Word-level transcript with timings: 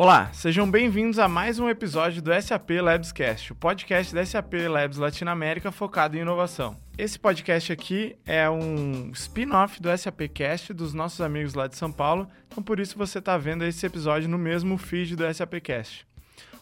Olá, 0.00 0.30
sejam 0.32 0.70
bem-vindos 0.70 1.18
a 1.18 1.26
mais 1.26 1.58
um 1.58 1.68
episódio 1.68 2.22
do 2.22 2.30
SAP 2.40 2.70
Labscast, 2.80 3.50
o 3.50 3.56
podcast 3.56 4.14
da 4.14 4.24
SAP 4.24 4.54
Labs 4.70 4.96
Latinoamérica 4.96 5.72
focado 5.72 6.16
em 6.16 6.20
inovação. 6.20 6.76
Esse 6.96 7.18
podcast 7.18 7.72
aqui 7.72 8.14
é 8.24 8.48
um 8.48 9.10
spin-off 9.12 9.82
do 9.82 9.88
SAP 9.98 10.20
Cast 10.32 10.72
dos 10.72 10.94
nossos 10.94 11.20
amigos 11.20 11.54
lá 11.54 11.66
de 11.66 11.76
São 11.76 11.90
Paulo, 11.90 12.28
então 12.46 12.62
por 12.62 12.78
isso 12.78 12.96
você 12.96 13.18
está 13.18 13.36
vendo 13.36 13.64
esse 13.64 13.84
episódio 13.84 14.28
no 14.28 14.38
mesmo 14.38 14.78
feed 14.78 15.16
do 15.16 15.34
SAP 15.34 15.54
Cast. 15.54 16.06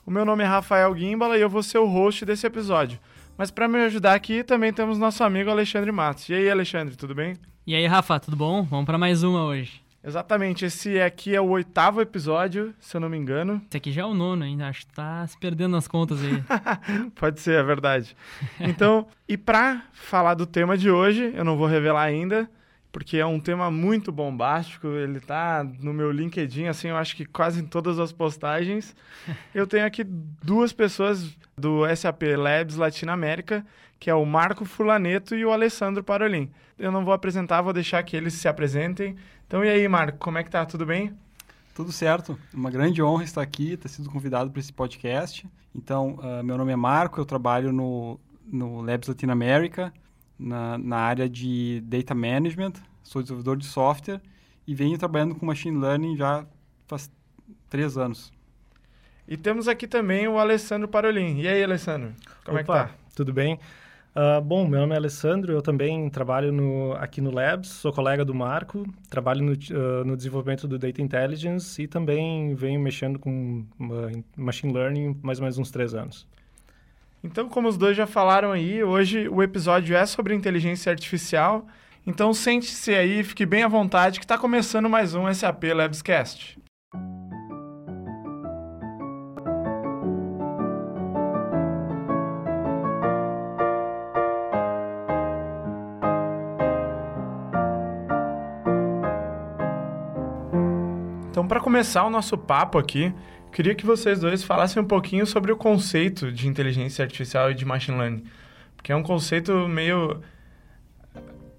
O 0.06 0.10
meu 0.10 0.24
nome 0.24 0.42
é 0.42 0.46
Rafael 0.46 0.94
Guimbala 0.94 1.36
e 1.36 1.42
eu 1.42 1.50
vou 1.50 1.62
ser 1.62 1.76
o 1.76 1.86
host 1.86 2.24
desse 2.24 2.46
episódio. 2.46 2.98
Mas 3.36 3.50
para 3.50 3.68
me 3.68 3.80
ajudar 3.80 4.14
aqui 4.14 4.42
também 4.42 4.72
temos 4.72 4.96
nosso 4.96 5.22
amigo 5.22 5.50
Alexandre 5.50 5.92
Matos. 5.92 6.26
E 6.30 6.32
aí, 6.32 6.48
Alexandre, 6.48 6.96
tudo 6.96 7.14
bem? 7.14 7.36
E 7.66 7.74
aí, 7.74 7.86
Rafa, 7.86 8.18
tudo 8.18 8.34
bom? 8.34 8.62
Vamos 8.62 8.86
para 8.86 8.96
mais 8.96 9.22
uma 9.22 9.44
hoje. 9.44 9.84
Exatamente, 10.06 10.64
esse 10.64 11.00
aqui 11.00 11.34
é 11.34 11.40
o 11.40 11.48
oitavo 11.48 12.00
episódio, 12.00 12.72
se 12.78 12.96
eu 12.96 13.00
não 13.00 13.08
me 13.08 13.16
engano. 13.16 13.60
Esse 13.68 13.76
aqui 13.76 13.90
já 13.90 14.02
é 14.02 14.04
o 14.04 14.14
nono 14.14 14.44
ainda, 14.44 14.68
acho 14.68 14.86
que 14.86 14.92
tá 14.94 15.26
se 15.26 15.36
perdendo 15.36 15.72
nas 15.72 15.88
contas 15.88 16.20
aí. 16.22 16.44
Pode 17.16 17.40
ser, 17.40 17.58
é 17.58 17.62
verdade. 17.64 18.16
Então, 18.60 19.08
e 19.28 19.36
para 19.36 19.82
falar 19.92 20.34
do 20.34 20.46
tema 20.46 20.78
de 20.78 20.88
hoje, 20.88 21.32
eu 21.34 21.44
não 21.44 21.56
vou 21.56 21.66
revelar 21.66 22.04
ainda, 22.04 22.48
porque 22.92 23.16
é 23.16 23.26
um 23.26 23.40
tema 23.40 23.68
muito 23.68 24.12
bombástico, 24.12 24.86
ele 24.86 25.18
tá 25.18 25.66
no 25.80 25.92
meu 25.92 26.12
LinkedIn, 26.12 26.66
assim, 26.66 26.86
eu 26.86 26.96
acho 26.96 27.16
que 27.16 27.24
quase 27.24 27.60
em 27.60 27.66
todas 27.66 27.98
as 27.98 28.12
postagens. 28.12 28.94
Eu 29.52 29.66
tenho 29.66 29.84
aqui 29.84 30.04
duas 30.04 30.72
pessoas 30.72 31.36
do 31.58 31.82
SAP 31.96 32.22
Labs 32.36 32.76
Latinoamérica, 32.76 33.66
que 33.98 34.10
é 34.10 34.14
o 34.14 34.24
Marco 34.24 34.64
Fulaneto 34.64 35.34
e 35.34 35.44
o 35.44 35.52
Alessandro 35.52 36.02
Parolin. 36.04 36.50
Eu 36.78 36.92
não 36.92 37.04
vou 37.04 37.14
apresentar, 37.14 37.62
vou 37.62 37.72
deixar 37.72 38.02
que 38.02 38.16
eles 38.16 38.34
se 38.34 38.48
apresentem. 38.48 39.16
Então, 39.46 39.64
e 39.64 39.68
aí, 39.68 39.88
Marco, 39.88 40.18
como 40.18 40.38
é 40.38 40.44
que 40.44 40.50
tá? 40.50 40.64
Tudo 40.66 40.84
bem? 40.84 41.12
Tudo 41.74 41.92
certo. 41.92 42.38
Uma 42.52 42.70
grande 42.70 43.02
honra 43.02 43.24
estar 43.24 43.42
aqui, 43.42 43.76
ter 43.76 43.88
sido 43.88 44.10
convidado 44.10 44.50
para 44.50 44.60
esse 44.60 44.72
podcast. 44.72 45.46
Então, 45.74 46.18
uh, 46.22 46.42
meu 46.42 46.56
nome 46.56 46.72
é 46.72 46.76
Marco, 46.76 47.20
eu 47.20 47.24
trabalho 47.24 47.72
no, 47.72 48.18
no 48.46 48.80
Labs 48.80 49.08
Latinoamérica, 49.08 49.92
na, 50.38 50.78
na 50.78 50.96
área 50.96 51.28
de 51.28 51.82
Data 51.84 52.14
Management, 52.14 52.72
sou 53.02 53.22
desenvolvedor 53.22 53.56
de 53.56 53.66
software 53.66 54.20
e 54.66 54.74
venho 54.74 54.98
trabalhando 54.98 55.34
com 55.34 55.46
Machine 55.46 55.78
Learning 55.78 56.16
já 56.16 56.46
faz 56.86 57.10
três 57.68 57.96
anos. 57.96 58.32
E 59.28 59.36
temos 59.36 59.68
aqui 59.68 59.86
também 59.86 60.28
o 60.28 60.38
Alessandro 60.38 60.88
Parolin. 60.88 61.40
E 61.40 61.48
aí, 61.48 61.62
Alessandro, 61.62 62.14
como 62.44 62.58
Opa, 62.58 62.78
é 62.78 62.84
que 62.84 62.88
tá? 62.88 62.98
Tudo 63.14 63.32
bem? 63.32 63.58
Uh, 64.16 64.40
bom, 64.40 64.66
meu 64.66 64.80
nome 64.80 64.94
é 64.94 64.96
Alessandro, 64.96 65.52
eu 65.52 65.60
também 65.60 66.08
trabalho 66.08 66.50
no, 66.50 66.94
aqui 66.94 67.20
no 67.20 67.30
Labs, 67.30 67.68
sou 67.68 67.92
colega 67.92 68.24
do 68.24 68.34
Marco, 68.34 68.86
trabalho 69.10 69.44
no, 69.44 69.52
uh, 69.52 70.04
no 70.06 70.16
desenvolvimento 70.16 70.66
do 70.66 70.78
Data 70.78 71.02
Intelligence 71.02 71.82
e 71.82 71.86
também 71.86 72.54
venho 72.54 72.80
mexendo 72.80 73.18
com 73.18 73.66
uh, 73.78 74.24
Machine 74.34 74.72
Learning 74.72 75.20
mais 75.22 75.38
ou 75.38 75.42
menos 75.42 75.58
uns 75.58 75.70
três 75.70 75.92
anos. 75.92 76.26
Então, 77.22 77.46
como 77.46 77.68
os 77.68 77.76
dois 77.76 77.94
já 77.94 78.06
falaram 78.06 78.52
aí, 78.52 78.82
hoje 78.82 79.28
o 79.28 79.42
episódio 79.42 79.94
é 79.94 80.06
sobre 80.06 80.34
inteligência 80.34 80.90
artificial. 80.90 81.66
Então, 82.06 82.32
sente-se 82.32 82.94
aí, 82.94 83.22
fique 83.22 83.44
bem 83.44 83.64
à 83.64 83.68
vontade, 83.68 84.18
que 84.18 84.24
está 84.24 84.38
começando 84.38 84.88
mais 84.88 85.14
um 85.14 85.30
SAP 85.30 85.64
Labscast. 85.74 86.58
Então, 101.36 101.46
para 101.46 101.60
começar 101.60 102.02
o 102.02 102.08
nosso 102.08 102.38
papo 102.38 102.78
aqui, 102.78 103.12
queria 103.52 103.74
que 103.74 103.84
vocês 103.84 104.20
dois 104.20 104.42
falassem 104.42 104.82
um 104.82 104.86
pouquinho 104.86 105.26
sobre 105.26 105.52
o 105.52 105.56
conceito 105.56 106.32
de 106.32 106.48
inteligência 106.48 107.02
artificial 107.02 107.50
e 107.50 107.54
de 107.54 107.62
machine 107.62 107.98
learning. 107.98 108.24
Porque 108.74 108.90
é 108.90 108.96
um 108.96 109.02
conceito 109.02 109.52
meio. 109.68 110.22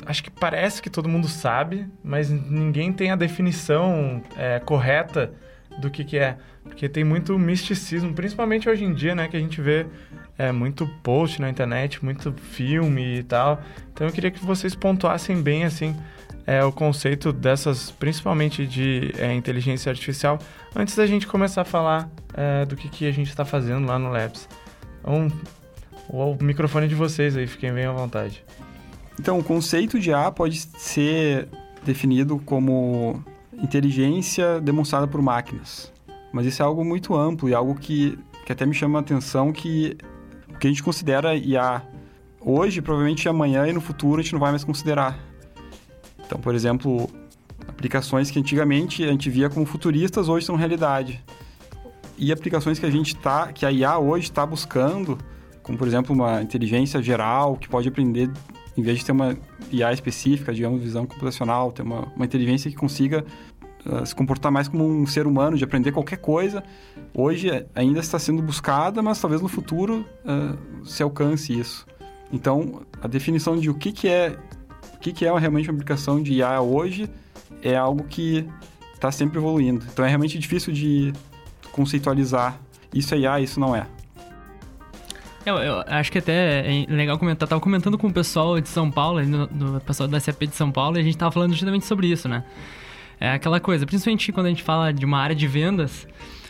Acho 0.03 0.23
que 0.23 0.31
parece 0.31 0.81
que 0.81 0.89
todo 0.89 1.07
mundo 1.07 1.27
sabe, 1.27 1.87
mas 2.03 2.27
ninguém 2.27 2.91
tem 2.91 3.11
a 3.11 3.15
definição 3.15 4.23
é, 4.35 4.59
correta 4.59 5.31
do 5.77 5.91
que, 5.91 6.03
que 6.03 6.17
é. 6.17 6.39
Porque 6.63 6.89
tem 6.89 7.03
muito 7.03 7.37
misticismo, 7.37 8.15
principalmente 8.15 8.67
hoje 8.67 8.83
em 8.83 8.95
dia, 8.95 9.13
né? 9.13 9.27
Que 9.27 9.37
a 9.37 9.39
gente 9.39 9.61
vê 9.61 9.85
é, 10.39 10.51
muito 10.51 10.87
post 11.03 11.39
na 11.39 11.51
internet, 11.51 12.03
muito 12.03 12.33
filme 12.33 13.19
e 13.19 13.21
tal. 13.23 13.61
Então 13.93 14.07
eu 14.07 14.11
queria 14.11 14.31
que 14.31 14.43
vocês 14.43 14.73
pontuassem 14.73 15.39
bem, 15.39 15.65
assim, 15.65 15.95
é, 16.47 16.63
o 16.63 16.71
conceito 16.71 17.33
dessas, 17.33 17.91
principalmente 17.91 18.65
de 18.65 19.11
é, 19.17 19.33
inteligência 19.33 19.89
artificial, 19.89 20.39
antes 20.73 20.95
da 20.95 21.05
gente 21.05 21.27
começar 21.27 21.63
a 21.63 21.65
falar 21.65 22.09
é, 22.33 22.65
do 22.65 22.77
que, 22.77 22.87
que 22.87 23.05
a 23.05 23.11
gente 23.11 23.27
está 23.27 23.43
fazendo 23.43 23.85
lá 23.85 23.99
no 23.99 24.09
Labs. 24.09 24.47
Então, 25.01 25.29
o 26.07 26.37
microfone 26.41 26.87
de 26.87 26.95
vocês 26.95 27.35
aí, 27.35 27.45
fiquem 27.45 27.73
bem 27.73 27.85
à 27.85 27.91
vontade. 27.91 28.45
Então, 29.19 29.37
o 29.37 29.43
conceito 29.43 29.99
de 29.99 30.13
A 30.13 30.31
pode 30.31 30.57
ser 30.57 31.49
definido 31.83 32.39
como 32.45 33.21
inteligência 33.51 34.61
demonstrada 34.61 35.05
por 35.05 35.21
máquinas. 35.21 35.91
Mas 36.31 36.45
isso 36.45 36.61
é 36.61 36.65
algo 36.65 36.85
muito 36.85 37.13
amplo 37.13 37.49
e 37.49 37.53
algo 37.53 37.75
que, 37.75 38.17
que 38.45 38.53
até 38.53 38.65
me 38.65 38.73
chama 38.73 38.99
a 38.99 39.01
atenção 39.01 39.51
que 39.51 39.97
o 40.47 40.57
que 40.57 40.67
a 40.67 40.69
gente 40.69 40.83
considera 40.83 41.35
IA 41.35 41.81
hoje, 42.39 42.81
provavelmente 42.81 43.27
amanhã 43.27 43.67
e 43.67 43.73
no 43.73 43.81
futuro 43.81 44.21
a 44.21 44.23
gente 44.23 44.31
não 44.33 44.39
vai 44.39 44.51
mais 44.51 44.63
considerar. 44.63 45.17
Então, 46.27 46.39
por 46.39 46.53
exemplo, 46.53 47.09
aplicações 47.67 48.29
que 48.29 48.37
antigamente 48.37 49.03
a 49.03 49.07
gente 49.07 49.29
via 49.29 49.49
como 49.49 49.65
futuristas 49.65 50.29
hoje 50.29 50.45
são 50.45 50.55
realidade. 50.55 51.23
E 52.17 52.31
aplicações 52.31 52.77
que 52.77 52.85
a 52.85 52.91
gente 52.91 53.15
tá, 53.15 53.51
que 53.53 53.65
a 53.65 53.71
IA 53.71 53.97
hoje 53.97 54.25
está 54.25 54.45
buscando, 54.45 55.17
como 55.63 55.77
por 55.77 55.87
exemplo 55.87 56.13
uma 56.13 56.41
inteligência 56.41 57.01
geral 57.01 57.55
que 57.55 57.67
pode 57.67 57.87
aprender, 57.87 58.29
em 58.75 58.81
vez 58.81 58.99
de 58.99 59.05
ter 59.05 59.11
uma 59.11 59.37
IA 59.71 59.93
específica, 59.93 60.53
digamos, 60.53 60.81
visão 60.81 61.05
computacional, 61.05 61.71
ter 61.71 61.83
uma, 61.83 62.11
uma 62.15 62.25
inteligência 62.25 62.69
que 62.69 62.75
consiga 62.75 63.23
uh, 63.85 64.05
se 64.05 64.13
comportar 64.13 64.51
mais 64.51 64.67
como 64.67 64.85
um 64.85 65.05
ser 65.07 65.27
humano, 65.27 65.55
de 65.55 65.63
aprender 65.63 65.91
qualquer 65.91 66.17
coisa. 66.17 66.63
Hoje 67.13 67.65
ainda 67.73 67.99
está 67.99 68.19
sendo 68.19 68.41
buscada, 68.41 69.01
mas 69.01 69.21
talvez 69.21 69.41
no 69.41 69.47
futuro 69.47 70.05
uh, 70.25 70.85
se 70.85 71.01
alcance 71.01 71.57
isso. 71.57 71.85
Então, 72.31 72.81
a 73.01 73.07
definição 73.07 73.57
de 73.57 73.69
o 73.69 73.75
que, 73.75 73.91
que 73.91 74.07
é 74.07 74.37
o 74.97 74.99
que, 74.99 75.13
que 75.13 75.25
é 75.25 75.39
realmente 75.39 75.69
uma 75.69 75.75
aplicação 75.75 76.21
de 76.21 76.33
IA 76.33 76.61
hoje 76.61 77.09
é 77.61 77.75
algo 77.75 78.03
que 78.03 78.47
está 78.93 79.11
sempre 79.11 79.37
evoluindo. 79.37 79.85
Então 79.91 80.03
é 80.03 80.07
realmente 80.07 80.37
difícil 80.37 80.73
de 80.73 81.13
conceitualizar 81.71 82.59
isso 82.93 83.13
é 83.13 83.19
IA, 83.19 83.39
isso 83.39 83.59
não 83.59 83.75
é. 83.75 83.85
Eu, 85.45 85.55
eu, 85.57 85.83
acho 85.87 86.11
que 86.11 86.17
até 86.17 86.67
é 86.67 86.85
legal 86.89 87.17
comentar. 87.17 87.47
Tava 87.47 87.61
comentando 87.61 87.97
com 87.97 88.07
o 88.07 88.13
pessoal 88.13 88.59
de 88.59 88.67
São 88.67 88.91
Paulo, 88.91 89.21
no 89.23 89.79
pessoal 89.79 90.09
da 90.09 90.19
SAP 90.19 90.41
de 90.41 90.55
São 90.55 90.71
Paulo, 90.71 90.97
e 90.97 90.99
a 90.99 91.03
gente 91.03 91.17
tava 91.17 91.31
falando 91.31 91.51
justamente 91.51 91.85
sobre 91.85 92.07
isso, 92.07 92.27
né? 92.27 92.43
É 93.19 93.31
aquela 93.31 93.59
coisa, 93.59 93.85
principalmente 93.85 94.31
quando 94.31 94.47
a 94.47 94.49
gente 94.49 94.61
fala 94.61 94.91
de 94.91 95.05
uma 95.05 95.19
área 95.19 95.35
de 95.35 95.47
vendas, 95.47 96.07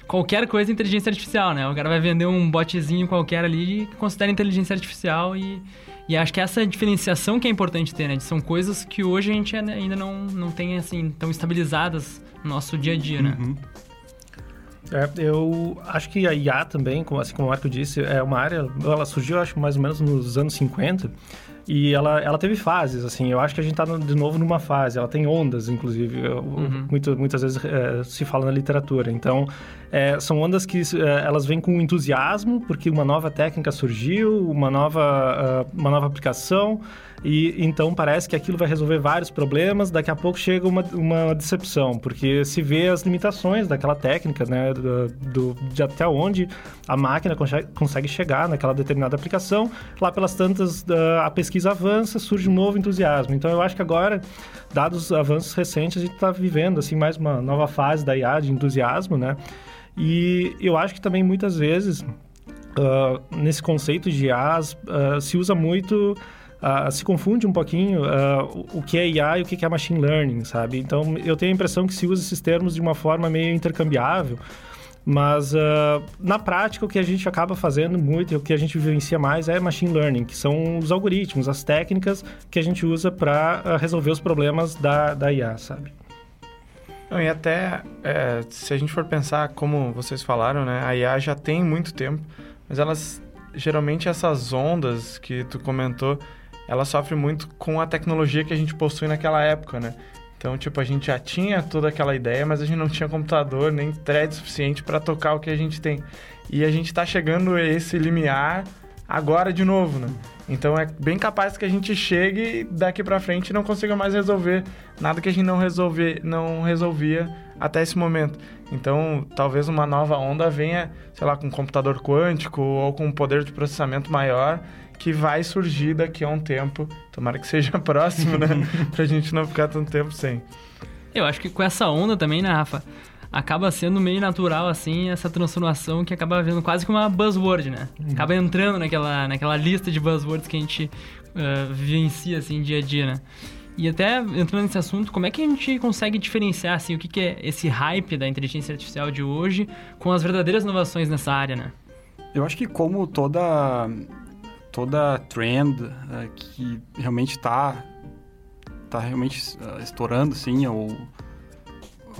qualquer 0.07 0.47
coisa 0.47 0.71
é 0.71 0.73
inteligência 0.73 1.09
artificial, 1.09 1.53
né? 1.53 1.67
O 1.67 1.75
cara 1.75 1.89
vai 1.89 1.99
vender 1.99 2.25
um 2.25 2.49
botzinho 2.49 3.07
qualquer 3.07 3.45
ali 3.45 3.85
que 3.85 3.95
considera 3.97 4.31
inteligência 4.31 4.73
artificial 4.73 5.35
e, 5.35 5.61
e 6.07 6.15
acho 6.15 6.33
que 6.33 6.39
essa 6.39 6.65
diferenciação 6.65 7.39
que 7.39 7.47
é 7.47 7.51
importante 7.51 7.93
ter, 7.93 8.07
né? 8.07 8.19
São 8.19 8.39
coisas 8.39 8.85
que 8.85 9.03
hoje 9.03 9.31
a 9.31 9.33
gente 9.33 9.55
ainda 9.55 9.95
não, 9.95 10.25
não 10.25 10.51
tem, 10.51 10.77
assim, 10.77 11.09
tão 11.17 11.29
estabilizadas 11.29 12.21
no 12.43 12.49
nosso 12.49 12.77
dia 12.77 12.93
a 12.93 12.97
dia, 12.97 13.21
né? 13.21 13.37
Uhum. 13.39 13.55
É, 14.91 15.09
eu 15.17 15.77
acho 15.85 16.09
que 16.09 16.25
a 16.25 16.33
IA 16.33 16.63
também, 16.63 17.03
como, 17.03 17.19
assim 17.19 17.33
como 17.33 17.47
o 17.47 17.51
Marco 17.51 17.69
disse, 17.69 18.01
é 18.01 18.23
uma 18.23 18.39
área, 18.39 18.67
ela 18.83 19.05
surgiu 19.05 19.39
acho 19.39 19.59
mais 19.59 19.75
ou 19.75 19.81
menos 19.81 19.99
nos 19.99 20.37
anos 20.37 20.53
50 20.53 21.11
e 21.67 21.93
ela, 21.93 22.21
ela 22.21 22.37
teve 22.37 22.55
fases, 22.55 23.03
assim, 23.03 23.29
eu 23.29 23.41
acho 23.41 23.53
que 23.53 23.59
a 23.59 23.63
gente 23.63 23.73
está 23.73 23.83
de 23.83 24.15
novo 24.15 24.39
numa 24.39 24.57
fase, 24.57 24.97
ela 24.97 25.07
tem 25.07 25.27
ondas, 25.27 25.67
inclusive, 25.67 26.25
uhum. 26.25 26.87
muito, 26.89 27.17
muitas 27.17 27.41
vezes 27.41 27.63
é, 27.65 28.01
se 28.05 28.23
fala 28.23 28.45
na 28.45 28.51
literatura, 28.51 29.11
então 29.11 29.45
é, 29.91 30.19
são 30.19 30.39
ondas 30.41 30.65
que 30.65 30.81
é, 30.81 31.25
elas 31.25 31.45
vêm 31.45 31.61
com 31.61 31.79
entusiasmo, 31.79 32.61
porque 32.61 32.89
uma 32.89 33.05
nova 33.05 33.31
técnica 33.31 33.71
surgiu, 33.71 34.49
uma 34.49 34.69
nova, 34.69 35.65
uh, 35.65 35.79
uma 35.79 35.89
nova 35.89 36.07
aplicação, 36.07 36.81
e 37.23 37.55
então 37.57 37.93
parece 37.93 38.29
que 38.29 38.35
aquilo 38.35 38.57
vai 38.57 38.67
resolver 38.67 38.99
vários 38.99 39.29
problemas. 39.29 39.89
Daqui 39.89 40.11
a 40.11 40.15
pouco 40.15 40.37
chega 40.37 40.67
uma, 40.67 40.83
uma 40.93 41.33
decepção, 41.33 41.97
porque 41.97 42.45
se 42.45 42.61
vê 42.61 42.89
as 42.89 43.01
limitações 43.01 43.67
daquela 43.67 43.95
técnica, 43.95 44.45
né? 44.45 44.73
Do, 44.73 45.07
do 45.07 45.57
de 45.71 45.81
até 45.81 46.07
onde 46.07 46.47
a 46.87 46.95
máquina 46.95 47.35
consegue, 47.35 47.67
consegue, 47.73 48.07
chegar 48.07 48.47
naquela 48.47 48.73
determinada 48.73 49.15
aplicação. 49.15 49.71
Lá 49.99 50.11
pelas 50.11 50.33
tantas, 50.35 50.85
a 51.23 51.29
pesquisa 51.31 51.71
avança, 51.71 52.19
surge 52.19 52.47
um 52.49 52.53
novo 52.53 52.77
entusiasmo. 52.77 53.33
Então 53.33 53.49
eu 53.49 53.61
acho 53.61 53.75
que 53.75 53.81
agora, 53.81 54.21
dados 54.73 55.05
os 55.05 55.11
avanços 55.11 55.53
recentes, 55.53 55.97
a 55.97 56.05
gente 56.05 56.13
está 56.13 56.31
vivendo 56.31 56.79
assim 56.79 56.95
mais 56.95 57.17
uma 57.17 57.41
nova 57.41 57.67
fase 57.67 58.05
da 58.05 58.15
IA 58.15 58.39
de 58.39 58.51
entusiasmo, 58.51 59.17
né? 59.17 59.35
E 59.97 60.55
eu 60.59 60.77
acho 60.77 60.93
que 60.93 61.01
também 61.01 61.23
muitas 61.23 61.57
vezes 61.57 62.01
uh, 62.01 63.35
nesse 63.35 63.61
conceito 63.61 64.11
de 64.11 64.27
IAs 64.27 64.73
uh, 64.73 65.19
se 65.19 65.37
usa 65.37 65.55
muito 65.55 66.15
Uh, 66.57 66.91
se 66.91 67.05
confunde 67.05 67.45
um 67.45 67.53
pouquinho 67.53 68.01
uh, 68.01 68.65
o 68.73 68.81
que 68.81 68.97
é 68.97 69.07
IA 69.07 69.37
e 69.37 69.41
o 69.43 69.45
que 69.45 69.63
é 69.63 69.69
machine 69.69 70.01
learning, 70.01 70.43
sabe? 70.43 70.79
Então, 70.79 71.15
eu 71.23 71.37
tenho 71.37 71.51
a 71.51 71.53
impressão 71.53 71.85
que 71.85 71.93
se 71.93 72.07
usa 72.07 72.23
esses 72.23 72.41
termos 72.41 72.73
de 72.73 72.81
uma 72.81 72.95
forma 72.95 73.29
meio 73.29 73.53
intercambiável, 73.53 74.39
Mas 75.09 75.53
uh, 75.53 76.03
na 76.19 76.37
prática, 76.37 76.85
o 76.85 76.89
que 76.89 76.99
a 76.99 77.01
gente 77.01 77.29
acaba 77.29 77.55
fazendo 77.55 77.97
muito 77.97 78.33
e 78.33 78.35
o 78.35 78.41
que 78.41 78.51
a 78.51 78.57
gente 78.57 78.77
vivencia 78.77 79.17
mais 79.17 79.47
é 79.47 79.57
machine 79.57 79.93
learning, 79.93 80.25
que 80.25 80.35
são 80.35 80.79
os 80.79 80.91
algoritmos, 80.91 81.47
as 81.47 81.63
técnicas 81.63 82.25
que 82.51 82.59
a 82.59 82.61
gente 82.61 82.85
usa 82.85 83.09
para 83.09 83.63
uh, 83.63 83.77
resolver 83.77 84.11
os 84.11 84.19
problemas 84.19 84.75
da, 84.75 85.13
da 85.13 85.31
IA, 85.31 85.57
sabe? 85.57 85.93
Não, 87.09 87.21
e 87.21 87.29
até, 87.29 87.83
é, 88.03 88.41
se 88.49 88.73
a 88.73 88.77
gente 88.77 88.91
for 88.91 89.05
pensar, 89.05 89.47
como 89.53 89.93
vocês 89.93 90.21
falaram, 90.21 90.65
né? 90.65 90.81
A 90.83 90.93
IA 90.93 91.17
já 91.19 91.35
tem 91.35 91.63
muito 91.63 91.93
tempo, 91.93 92.21
mas 92.67 92.77
elas, 92.77 93.21
geralmente 93.55 94.09
essas 94.09 94.51
ondas 94.51 95.17
que 95.17 95.45
tu 95.45 95.57
comentou, 95.57 96.19
ela 96.67 96.83
sofre 96.83 97.15
muito 97.15 97.47
com 97.57 97.79
a 97.79 97.87
tecnologia 97.87 98.43
que 98.43 98.51
a 98.51 98.57
gente 98.57 98.75
possui 98.75 99.07
naquela 99.07 99.41
época, 99.41 99.79
né? 99.79 99.95
Então, 100.37 100.57
tipo, 100.57 100.79
a 100.79 100.83
gente 100.83 101.07
já 101.07 101.17
tinha 101.17 101.63
toda 101.63 101.87
aquela 101.87 102.15
ideia, 102.15 102.45
mas 102.45 102.61
a 102.61 102.65
gente 102.65 102.77
não 102.77 102.87
tinha 102.87 103.09
computador 103.09 103.71
nem 103.71 103.91
thread 103.91 104.33
suficiente 104.35 104.83
para 104.83 104.99
tocar 104.99 105.33
o 105.33 105.39
que 105.39 105.49
a 105.49 105.55
gente 105.55 105.81
tem. 105.81 106.03
E 106.49 106.63
a 106.63 106.69
gente 106.69 106.87
está 106.87 107.05
chegando 107.05 107.55
a 107.55 107.63
esse 107.63 107.97
limiar 107.97 108.63
agora 109.07 109.51
de 109.51 109.65
novo, 109.65 109.99
né? 109.99 110.07
Então 110.49 110.77
é 110.77 110.85
bem 110.85 111.17
capaz 111.17 111.57
que 111.57 111.65
a 111.65 111.69
gente 111.69 111.95
chegue 111.95 112.65
daqui 112.69 113.03
para 113.03 113.19
frente 113.19 113.49
e 113.49 113.53
não 113.53 113.63
consiga 113.63 113.95
mais 113.95 114.13
resolver 114.13 114.63
nada 114.99 115.21
que 115.21 115.29
a 115.29 115.31
gente 115.31 115.45
não 115.45 115.57
resolver, 115.57 116.21
não 116.23 116.61
resolvia 116.61 117.29
até 117.59 117.81
esse 117.81 117.97
momento. 117.97 118.37
Então, 118.71 119.25
talvez 119.35 119.67
uma 119.69 119.85
nova 119.85 120.17
onda 120.17 120.49
venha, 120.49 120.91
sei 121.13 121.25
lá, 121.25 121.37
com 121.37 121.49
computador 121.49 122.01
quântico 122.01 122.61
ou 122.61 122.93
com 122.93 123.05
um 123.05 123.11
poder 123.11 123.43
de 123.43 123.51
processamento 123.51 124.11
maior 124.11 124.59
que 124.97 125.11
vai 125.11 125.43
surgir 125.43 125.93
daqui 125.93 126.23
a 126.23 126.29
um 126.29 126.39
tempo. 126.39 126.87
Tomara 127.11 127.39
que 127.39 127.47
seja 127.47 127.77
próximo, 127.79 128.37
né? 128.37 128.47
pra 128.95 129.05
gente 129.05 129.33
não 129.33 129.45
ficar 129.45 129.67
tanto 129.67 129.91
tempo 129.91 130.11
sem. 130.11 130.41
Eu 131.13 131.25
acho 131.25 131.39
que 131.39 131.49
com 131.49 131.63
essa 131.63 131.89
onda 131.89 132.15
também, 132.15 132.41
né, 132.41 132.49
Rafa? 132.49 132.83
Acaba 133.31 133.69
sendo 133.71 133.99
meio 133.99 134.21
natural, 134.21 134.67
assim, 134.69 135.09
essa 135.09 135.29
transformação 135.29 136.05
que 136.05 136.13
acaba 136.13 136.41
vendo 136.41 136.61
quase 136.61 136.85
como 136.85 136.97
uma 136.97 137.09
buzzword, 137.09 137.69
né? 137.69 137.89
Uhum. 137.99 138.11
Acaba 138.11 138.35
entrando 138.35 138.79
naquela, 138.79 139.27
naquela 139.27 139.57
lista 139.57 139.91
de 139.91 139.99
buzzwords 139.99 140.47
que 140.47 140.55
a 140.55 140.59
gente 140.59 140.89
uh, 141.35 141.73
vivencia, 141.73 142.37
assim, 142.37 142.61
dia 142.61 142.77
a 142.77 142.81
dia, 142.81 143.05
né? 143.05 143.21
E 143.77 143.87
até 143.87 144.19
entrando 144.19 144.63
nesse 144.63 144.77
assunto, 144.77 145.11
como 145.11 145.25
é 145.27 145.31
que 145.31 145.43
a 145.43 145.45
gente 145.45 145.77
consegue 145.77 146.17
diferenciar, 146.17 146.75
assim, 146.75 146.95
o 146.95 146.97
que, 146.97 147.07
que 147.07 147.19
é 147.19 147.37
esse 147.43 147.67
hype 147.67 148.17
da 148.17 148.27
inteligência 148.27 148.73
artificial 148.73 149.11
de 149.11 149.21
hoje 149.21 149.69
com 149.99 150.11
as 150.11 150.23
verdadeiras 150.23 150.63
inovações 150.63 151.09
nessa 151.09 151.31
área, 151.31 151.55
né? 151.55 151.71
Eu 152.33 152.43
acho 152.43 152.57
que 152.57 152.65
como 152.65 153.05
toda 153.05 153.87
toda 154.77 155.17
trend 155.17 155.81
uh, 155.81 156.29
que 156.35 156.79
realmente 156.95 157.31
está 157.31 157.83
tá 158.91 158.99
realmente 158.99 159.57
uh, 159.57 159.81
estourando, 159.81 160.33
assim, 160.33 160.67
ou, 160.67 160.95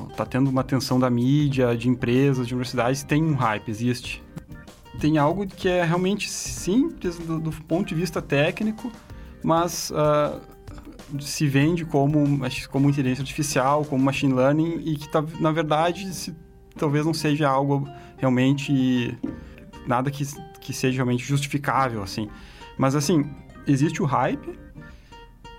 está 0.09 0.25
tendo 0.25 0.49
uma 0.49 0.61
atenção 0.61 0.99
da 0.99 1.07
mídia, 1.07 1.77
de 1.77 1.87
empresas, 1.87 2.47
de 2.47 2.55
universidades, 2.55 3.03
tem 3.03 3.23
um 3.23 3.35
hype, 3.35 3.69
existe. 3.69 4.23
Tem 4.99 5.19
algo 5.19 5.45
que 5.45 5.69
é 5.69 5.83
realmente 5.83 6.31
simples 6.31 7.19
do, 7.19 7.39
do 7.39 7.51
ponto 7.51 7.89
de 7.89 7.93
vista 7.93 8.23
técnico, 8.23 8.91
mas 9.43 9.91
uh, 9.91 10.41
se 11.21 11.45
vende 11.45 11.85
como, 11.85 12.39
como 12.71 12.89
inteligência 12.89 13.21
artificial, 13.21 13.85
como 13.85 14.03
machine 14.03 14.33
learning, 14.33 14.81
e 14.83 14.95
que, 14.95 15.07
tá, 15.07 15.23
na 15.39 15.51
verdade, 15.51 16.11
se, 16.11 16.35
talvez 16.75 17.05
não 17.05 17.13
seja 17.13 17.47
algo 17.47 17.87
realmente... 18.17 19.15
nada 19.87 20.11
que 20.11 20.25
que 20.59 20.73
seja 20.73 20.97
realmente 20.97 21.23
justificável, 21.23 22.03
assim. 22.03 22.29
Mas, 22.77 22.93
assim, 22.93 23.25
existe 23.65 24.01
o 24.01 24.05
hype, 24.05 24.59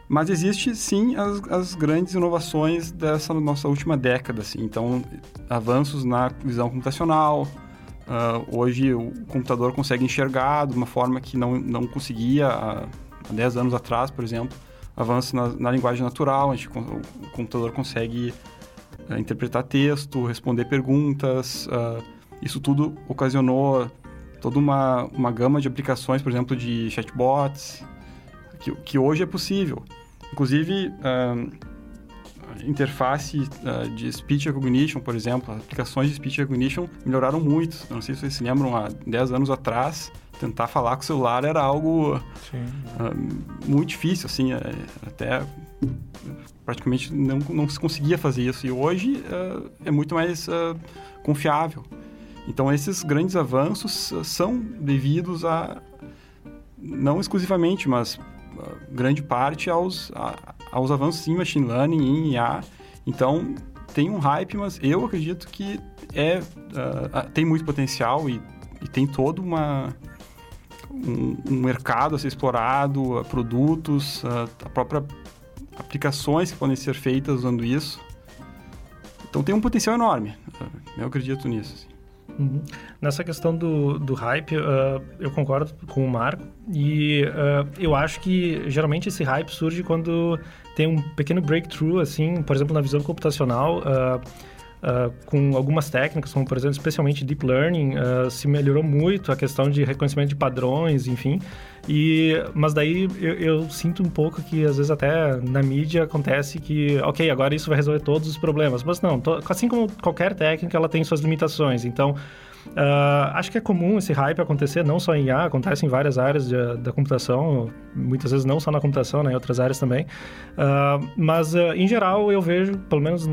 mas 0.09 0.29
existe, 0.31 0.75
sim, 0.77 1.17
as, 1.17 1.43
as 1.51 1.75
grandes 1.75 2.15
inovações 2.15 2.91
dessa 2.91 3.33
nossa 3.35 3.69
última 3.69 3.97
década, 3.97 4.43
assim. 4.43 4.63
Então, 4.63 5.03
avanços 5.49 6.05
na 6.05 6.29
visão 6.45 6.69
computacional, 6.69 7.43
uh, 7.43 8.57
hoje 8.59 8.95
o 8.95 9.13
computador 9.29 9.73
consegue 9.73 10.05
enxergar 10.05 10.67
de 10.67 10.77
uma 10.77 10.87
forma 10.87 11.21
que 11.21 11.37
não, 11.37 11.59
não 11.59 11.87
conseguia 11.87 12.49
há, 12.49 12.85
há 13.29 13.33
10 13.33 13.57
anos 13.57 13.75
atrás, 13.75 14.11
por 14.11 14.23
exemplo. 14.23 14.57
Avanços 14.97 15.33
na, 15.33 15.49
na 15.49 15.71
linguagem 15.71 16.03
natural, 16.03 16.51
a 16.51 16.57
gente, 16.57 16.69
o 16.69 17.31
computador 17.33 17.73
consegue 17.73 18.33
uh, 19.09 19.19
interpretar 19.19 19.63
texto, 19.63 20.25
responder 20.27 20.67
perguntas, 20.67 21.67
uh, 21.67 22.03
isso 22.43 22.61
tudo 22.61 22.95
ocasionou 23.09 23.91
toda 24.41 24.59
uma, 24.59 25.05
uma 25.07 25.31
gama 25.31 25.61
de 25.61 25.69
aplicações, 25.69 26.23
por 26.23 26.31
exemplo, 26.31 26.57
de 26.57 26.91
chatbots, 26.91 27.85
que, 28.61 28.73
que 28.77 28.99
hoje 28.99 29.23
é 29.23 29.27
possível. 29.27 29.83
Inclusive, 30.33 30.89
uh, 30.89 31.51
interface 32.65 33.39
uh, 33.39 33.89
de 33.95 34.13
speech 34.13 34.47
recognition, 34.47 35.01
por 35.01 35.15
exemplo, 35.15 35.55
aplicações 35.55 36.09
de 36.09 36.15
speech 36.15 36.39
recognition 36.39 36.87
melhoraram 37.05 37.41
muito. 37.41 37.87
não 37.91 38.01
sei 38.01 38.15
se 38.15 38.23
vocês 38.23 38.35
se 38.35 38.45
lembram, 38.45 38.77
há 38.77 38.89
10 39.07 39.33
anos 39.33 39.51
atrás, 39.51 40.13
tentar 40.39 40.69
falar 40.69 40.97
com 40.97 41.03
o 41.03 41.05
celular 41.05 41.45
era 41.45 41.61
algo 41.61 42.17
uh, 42.17 42.21
muito 43.67 43.89
difícil, 43.89 44.27
assim, 44.27 44.53
é, 44.53 44.61
até 45.07 45.45
praticamente 46.65 47.13
não, 47.13 47.39
não 47.39 47.69
se 47.69 47.81
conseguia 47.81 48.19
fazer 48.19 48.43
isso. 48.43 48.67
E 48.67 48.71
hoje 48.71 49.25
é 49.85 49.91
muito 49.91 50.15
mais 50.15 50.47
confiável. 51.23 51.83
Então, 52.49 52.73
esses 52.73 53.03
grandes 53.03 53.37
avanços 53.37 54.11
são 54.25 54.59
devidos 54.59 55.45
a, 55.45 55.83
não 56.79 57.21
exclusivamente, 57.21 57.89
mas 57.89 58.19
ah, 58.59 58.73
grande 58.91 59.23
parte 59.23 59.69
aos, 59.69 60.11
a, 60.15 60.55
aos 60.73 60.91
avanços 60.91 61.29
em 61.29 61.37
machine 61.37 61.67
learning, 61.67 61.99
em 61.99 62.33
IA. 62.33 62.63
Então, 63.07 63.55
tem 63.93 64.09
um 64.09 64.19
hype, 64.19 64.57
mas 64.57 64.79
eu 64.83 65.05
acredito 65.05 65.49
que 65.49 65.79
é, 66.15 66.39
uh, 66.39 67.31
tem 67.35 67.45
muito 67.45 67.65
potencial 67.65 68.31
e, 68.31 68.41
e 68.81 68.89
tem 68.89 69.07
todo 69.07 69.41
uma, 69.41 69.95
um, 70.91 71.37
um, 71.51 71.55
mercado 71.61 72.15
a 72.15 72.19
ser 72.19 72.29
explorado, 72.29 73.19
uh, 73.19 73.25
produtos, 73.25 74.23
uh, 74.25 74.49
a 74.65 74.69
própria 74.69 75.05
aplicações 75.77 76.51
que 76.51 76.57
podem 76.57 76.77
ser 76.77 76.95
feitas 76.95 77.37
usando 77.37 77.65
isso. 77.65 78.01
Então 79.29 79.43
tem 79.43 79.55
um 79.55 79.61
potencial 79.61 79.95
enorme. 79.95 80.37
Eu 80.97 81.07
acredito 81.07 81.49
nisso. 81.49 81.88
Uhum. 82.39 82.63
Nessa 83.01 83.25
questão 83.25 83.57
do, 83.57 83.99
do 83.99 84.15
hype, 84.15 84.57
uh, 84.57 85.03
eu 85.19 85.31
concordo 85.31 85.73
com 85.87 86.05
o 86.05 86.09
Marco. 86.09 86.45
E 86.73 87.25
uh, 87.25 87.69
eu 87.79 87.95
acho 87.95 88.21
que 88.21 88.63
geralmente 88.71 89.09
esse 89.09 89.25
hype 89.25 89.51
surge 89.51 89.83
quando 89.83 90.39
tem 90.77 90.87
um 90.87 91.03
pequeno 91.17 91.41
breakthrough, 91.41 91.99
assim, 91.99 92.43
por 92.43 92.55
exemplo, 92.55 92.73
na 92.75 92.81
visão 92.81 93.01
computacional. 93.01 93.79
Uh, 93.79 94.21
Uh, 94.81 95.13
com 95.27 95.57
algumas 95.57 95.91
técnicas, 95.91 96.33
como 96.33 96.47
por 96.47 96.57
exemplo, 96.57 96.77
especialmente 96.77 97.25
Deep 97.25 97.45
Learning, 97.45 97.95
uh, 97.97 98.31
se 98.31 98.47
melhorou 98.47 98.83
muito 98.83 99.33
a 99.33 99.37
questão 99.37 99.69
de 99.69 99.83
reconhecimento 99.83 100.29
de 100.29 100.37
padrões, 100.37 101.09
enfim. 101.09 101.41
E, 101.89 102.35
mas 102.55 102.75
daí 102.75 103.09
eu, 103.19 103.35
eu, 103.35 103.71
sinto 103.71 104.03
um 104.03 104.09
pouco 104.09 104.41
que 104.43 104.65
às 104.65 104.77
vezes 104.77 104.91
até 104.91 105.37
na 105.39 105.63
mídia 105.63 106.05
acontece 106.05 106.61
que, 106.61 106.99
ok, 106.99 107.29
agora 107.31 107.55
isso 107.55 107.69
vai 107.69 107.77
resolver 107.77 108.01
todos 108.01 108.29
os 108.29 108.37
problemas. 108.37 108.85
Mas 108.85 109.01
não, 109.01 109.19
to, 109.19 109.41
assim 109.49 109.67
como 109.67 109.91
qualquer 110.01 110.35
técnica, 110.35 110.77
ela 110.77 110.89
tem 110.89 111.03
suas 111.03 111.23
limitações. 111.23 111.85
Então, 111.85 112.15
Uh, 112.77 113.35
acho 113.35 113.51
que 113.51 113.59
é 113.59 113.61
comum 113.61 113.99
esse 113.99 114.13
hype 114.13 114.41
acontecer, 114.41 114.85
não 114.85 115.01
só 115.01 115.15
em 115.15 115.27
IA, 115.27 115.45
acontece 115.45 115.85
em 115.85 115.89
várias 115.89 116.19
áreas 116.19 116.49
de, 116.49 116.77
da 116.77 116.93
computação, 116.93 117.71
muitas 117.95 118.31
vezes 118.31 118.45
não 118.45 118.61
só 118.61 118.71
na 118.71 118.81
computação, 118.81 119.23
né, 119.23 119.33
em 119.33 119.35
outras 119.35 119.59
áreas 119.59 119.79
também. 119.79 120.05
Uh, 120.05 121.09
mas, 121.17 121.55
uh, 121.55 121.73
em 121.75 121.89
geral, 121.89 122.31
eu 122.31 122.41
vejo, 122.41 122.79
pelo 122.89 123.01
menos 123.01 123.27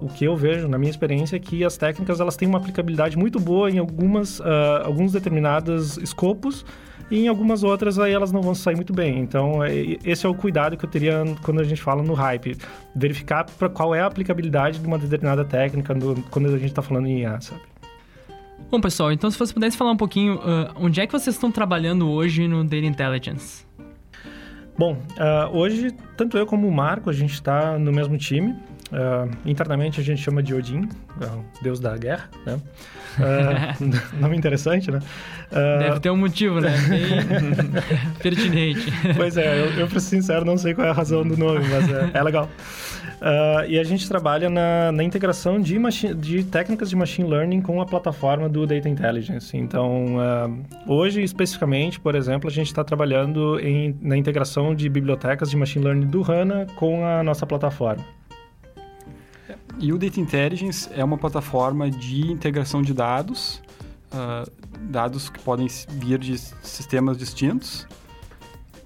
o 0.00 0.06
que 0.08 0.24
eu 0.24 0.36
vejo 0.36 0.68
na 0.68 0.78
minha 0.78 0.90
experiência, 0.90 1.36
é 1.36 1.38
que 1.38 1.64
as 1.64 1.76
técnicas 1.76 2.20
elas 2.20 2.36
têm 2.36 2.48
uma 2.48 2.58
aplicabilidade 2.58 3.16
muito 3.16 3.40
boa 3.40 3.70
em 3.70 3.78
algumas, 3.78 4.40
alguns 4.84 5.12
determinados 5.12 5.96
escopos, 5.98 6.64
e 7.10 7.24
em 7.24 7.28
algumas 7.28 7.64
outras 7.64 7.98
aí 7.98 8.12
elas 8.12 8.30
não 8.30 8.40
vão 8.40 8.54
sair 8.54 8.76
muito 8.76 8.92
bem. 8.92 9.18
Então, 9.18 9.64
é, 9.64 9.72
esse 10.04 10.24
é 10.24 10.28
o 10.28 10.34
cuidado 10.34 10.76
que 10.76 10.84
eu 10.84 10.90
teria 10.90 11.24
quando 11.42 11.60
a 11.60 11.64
gente 11.64 11.82
fala 11.82 12.02
no 12.02 12.14
hype. 12.14 12.56
Verificar 12.94 13.46
qual 13.74 13.94
é 13.94 14.00
a 14.00 14.06
aplicabilidade 14.06 14.78
de 14.78 14.86
uma 14.86 14.98
determinada 14.98 15.44
técnica 15.44 15.94
quando 16.30 16.48
a 16.48 16.58
gente 16.58 16.66
está 16.66 16.82
falando 16.82 17.06
em 17.06 17.22
IA, 17.22 17.40
sabe? 17.40 17.60
Bom, 18.70 18.80
pessoal, 18.80 19.10
então 19.10 19.28
se 19.28 19.36
você 19.36 19.52
pudesse 19.52 19.76
falar 19.76 19.90
um 19.90 19.96
pouquinho, 19.96 20.36
uh, 20.36 20.70
onde 20.76 21.00
é 21.00 21.06
que 21.06 21.12
vocês 21.12 21.34
estão 21.34 21.50
trabalhando 21.50 22.08
hoje 22.08 22.46
no 22.46 22.62
Data 22.62 22.86
Intelligence? 22.86 23.66
Bom, 24.78 24.92
uh, 24.92 25.56
hoje, 25.56 25.90
tanto 26.16 26.38
eu 26.38 26.46
como 26.46 26.68
o 26.68 26.72
Marco, 26.72 27.10
a 27.10 27.12
gente 27.12 27.34
está 27.34 27.76
no 27.76 27.92
mesmo 27.92 28.16
time. 28.16 28.54
Uh, 28.92 29.30
internamente 29.44 30.00
a 30.00 30.04
gente 30.04 30.22
chama 30.22 30.42
de 30.42 30.54
Odin, 30.54 30.82
uh, 30.82 31.44
deus 31.62 31.80
da 31.80 31.96
guerra, 31.96 32.28
né? 32.46 32.60
Uh, 33.18 34.18
nome 34.20 34.36
interessante, 34.36 34.90
né? 34.90 35.00
Deve 35.50 36.00
ter 36.00 36.10
um 36.10 36.16
motivo, 36.16 36.60
né? 36.60 36.72
Bem 36.88 37.10
pertinente. 38.22 38.92
Pois 39.16 39.36
é, 39.36 39.60
eu, 39.60 39.80
eu, 39.80 39.88
pra 39.88 39.98
ser 39.98 40.16
sincero, 40.16 40.44
não 40.44 40.56
sei 40.56 40.74
qual 40.74 40.86
é 40.86 40.90
a 40.90 40.94
razão 40.94 41.26
do 41.26 41.36
nome, 41.36 41.66
mas 41.68 41.88
é, 41.88 42.10
é 42.14 42.22
legal. 42.22 42.48
E 43.68 43.78
a 43.78 43.84
gente 43.84 44.08
trabalha 44.08 44.48
na, 44.48 44.92
na 44.92 45.02
integração 45.02 45.60
de, 45.60 45.78
de 46.16 46.44
técnicas 46.44 46.90
de 46.90 46.96
machine 46.96 47.28
learning 47.28 47.60
com 47.60 47.80
a 47.80 47.86
plataforma 47.86 48.48
do 48.48 48.66
Data 48.66 48.88
Intelligence. 48.88 49.56
Então, 49.56 50.16
hoje, 50.86 51.22
especificamente, 51.22 52.00
por 52.00 52.14
exemplo, 52.14 52.48
a 52.48 52.52
gente 52.52 52.66
está 52.66 52.82
trabalhando 52.82 53.58
em, 53.60 53.96
na 54.00 54.16
integração 54.16 54.74
de 54.74 54.88
bibliotecas 54.88 55.50
de 55.50 55.56
machine 55.56 55.84
learning 55.84 56.06
do 56.06 56.22
HANA 56.22 56.66
com 56.76 57.04
a 57.04 57.22
nossa 57.22 57.46
plataforma. 57.46 58.04
e 59.78 59.92
o 59.92 59.98
Data 59.98 60.20
Intelligence 60.20 60.88
é 60.94 61.02
uma 61.02 61.16
plataforma 61.16 61.90
de 61.90 62.30
integração 62.30 62.82
de 62.82 62.92
dados, 62.92 63.62
uh, 64.12 64.50
dados 64.80 65.28
que 65.28 65.38
podem 65.40 65.66
vir 65.88 66.18
de 66.18 66.38
sistemas 66.38 67.16
distintos, 67.16 67.86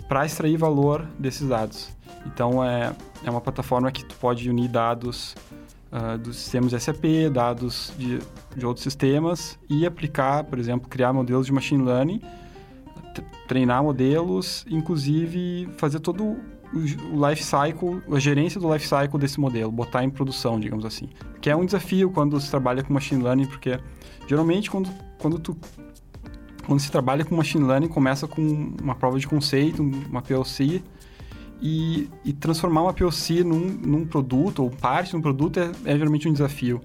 para 0.09 0.27
extrair 0.27 0.57
valor 0.57 1.07
desses 1.19 1.49
dados. 1.49 1.94
Então, 2.27 2.65
é, 2.65 2.95
é 3.25 3.31
uma 3.31 3.41
plataforma 3.41 3.91
que 3.91 4.05
tu 4.05 4.15
pode 4.17 4.49
unir 4.49 4.69
dados 4.69 5.35
uh, 5.93 6.19
dos 6.19 6.37
sistemas 6.37 6.83
SAP, 6.83 7.31
dados 7.33 7.93
de, 7.99 8.19
de 8.57 8.67
outros 8.67 8.83
sistemas 8.83 9.59
e 9.69 9.87
aplicar, 9.87 10.45
por 10.45 10.59
exemplo, 10.59 10.89
criar 10.89 11.13
modelos 11.13 11.47
de 11.47 11.53
machine 11.53 11.83
learning, 11.83 12.21
treinar 13.47 13.83
modelos, 13.83 14.65
inclusive 14.69 15.69
fazer 15.77 16.01
todo 16.01 16.37
o 17.13 17.29
life 17.29 17.43
cycle, 17.45 18.03
a 18.11 18.19
gerência 18.19 18.61
do 18.61 18.73
life 18.73 18.87
cycle 18.87 19.19
desse 19.19 19.39
modelo, 19.39 19.71
botar 19.71 20.03
em 20.03 20.11
produção, 20.11 20.59
digamos 20.59 20.85
assim. 20.85 21.09
Que 21.41 21.49
é 21.49 21.55
um 21.55 21.65
desafio 21.65 22.11
quando 22.11 22.41
se 22.41 22.51
trabalha 22.51 22.83
com 22.83 22.93
machine 22.93 23.23
learning, 23.23 23.47
porque 23.47 23.79
geralmente 24.27 24.71
quando, 24.71 24.91
quando 25.19 25.39
tu 25.39 25.57
quando 26.67 26.81
se 26.81 26.91
trabalha 26.91 27.25
com 27.25 27.37
machine 27.37 27.65
learning, 27.65 27.89
começa 27.89 28.27
com 28.27 28.75
uma 28.83 28.95
prova 28.95 29.19
de 29.19 29.27
conceito, 29.27 29.83
uma 29.83 30.23
POC, 30.23 30.83
e, 31.61 32.09
e 32.25 32.33
transformar 32.33 32.83
uma 32.83 32.93
POC 32.93 33.45
num, 33.45 33.59
num, 33.59 34.07
produto, 34.07 34.63
ou 34.63 34.71
parte 34.71 35.11
de 35.11 35.17
um 35.17 35.23
produto, 35.23 35.59
é, 35.59 35.71
é, 35.85 35.97
geralmente 35.97 36.29
um 36.29 36.33
desafio. 36.33 36.81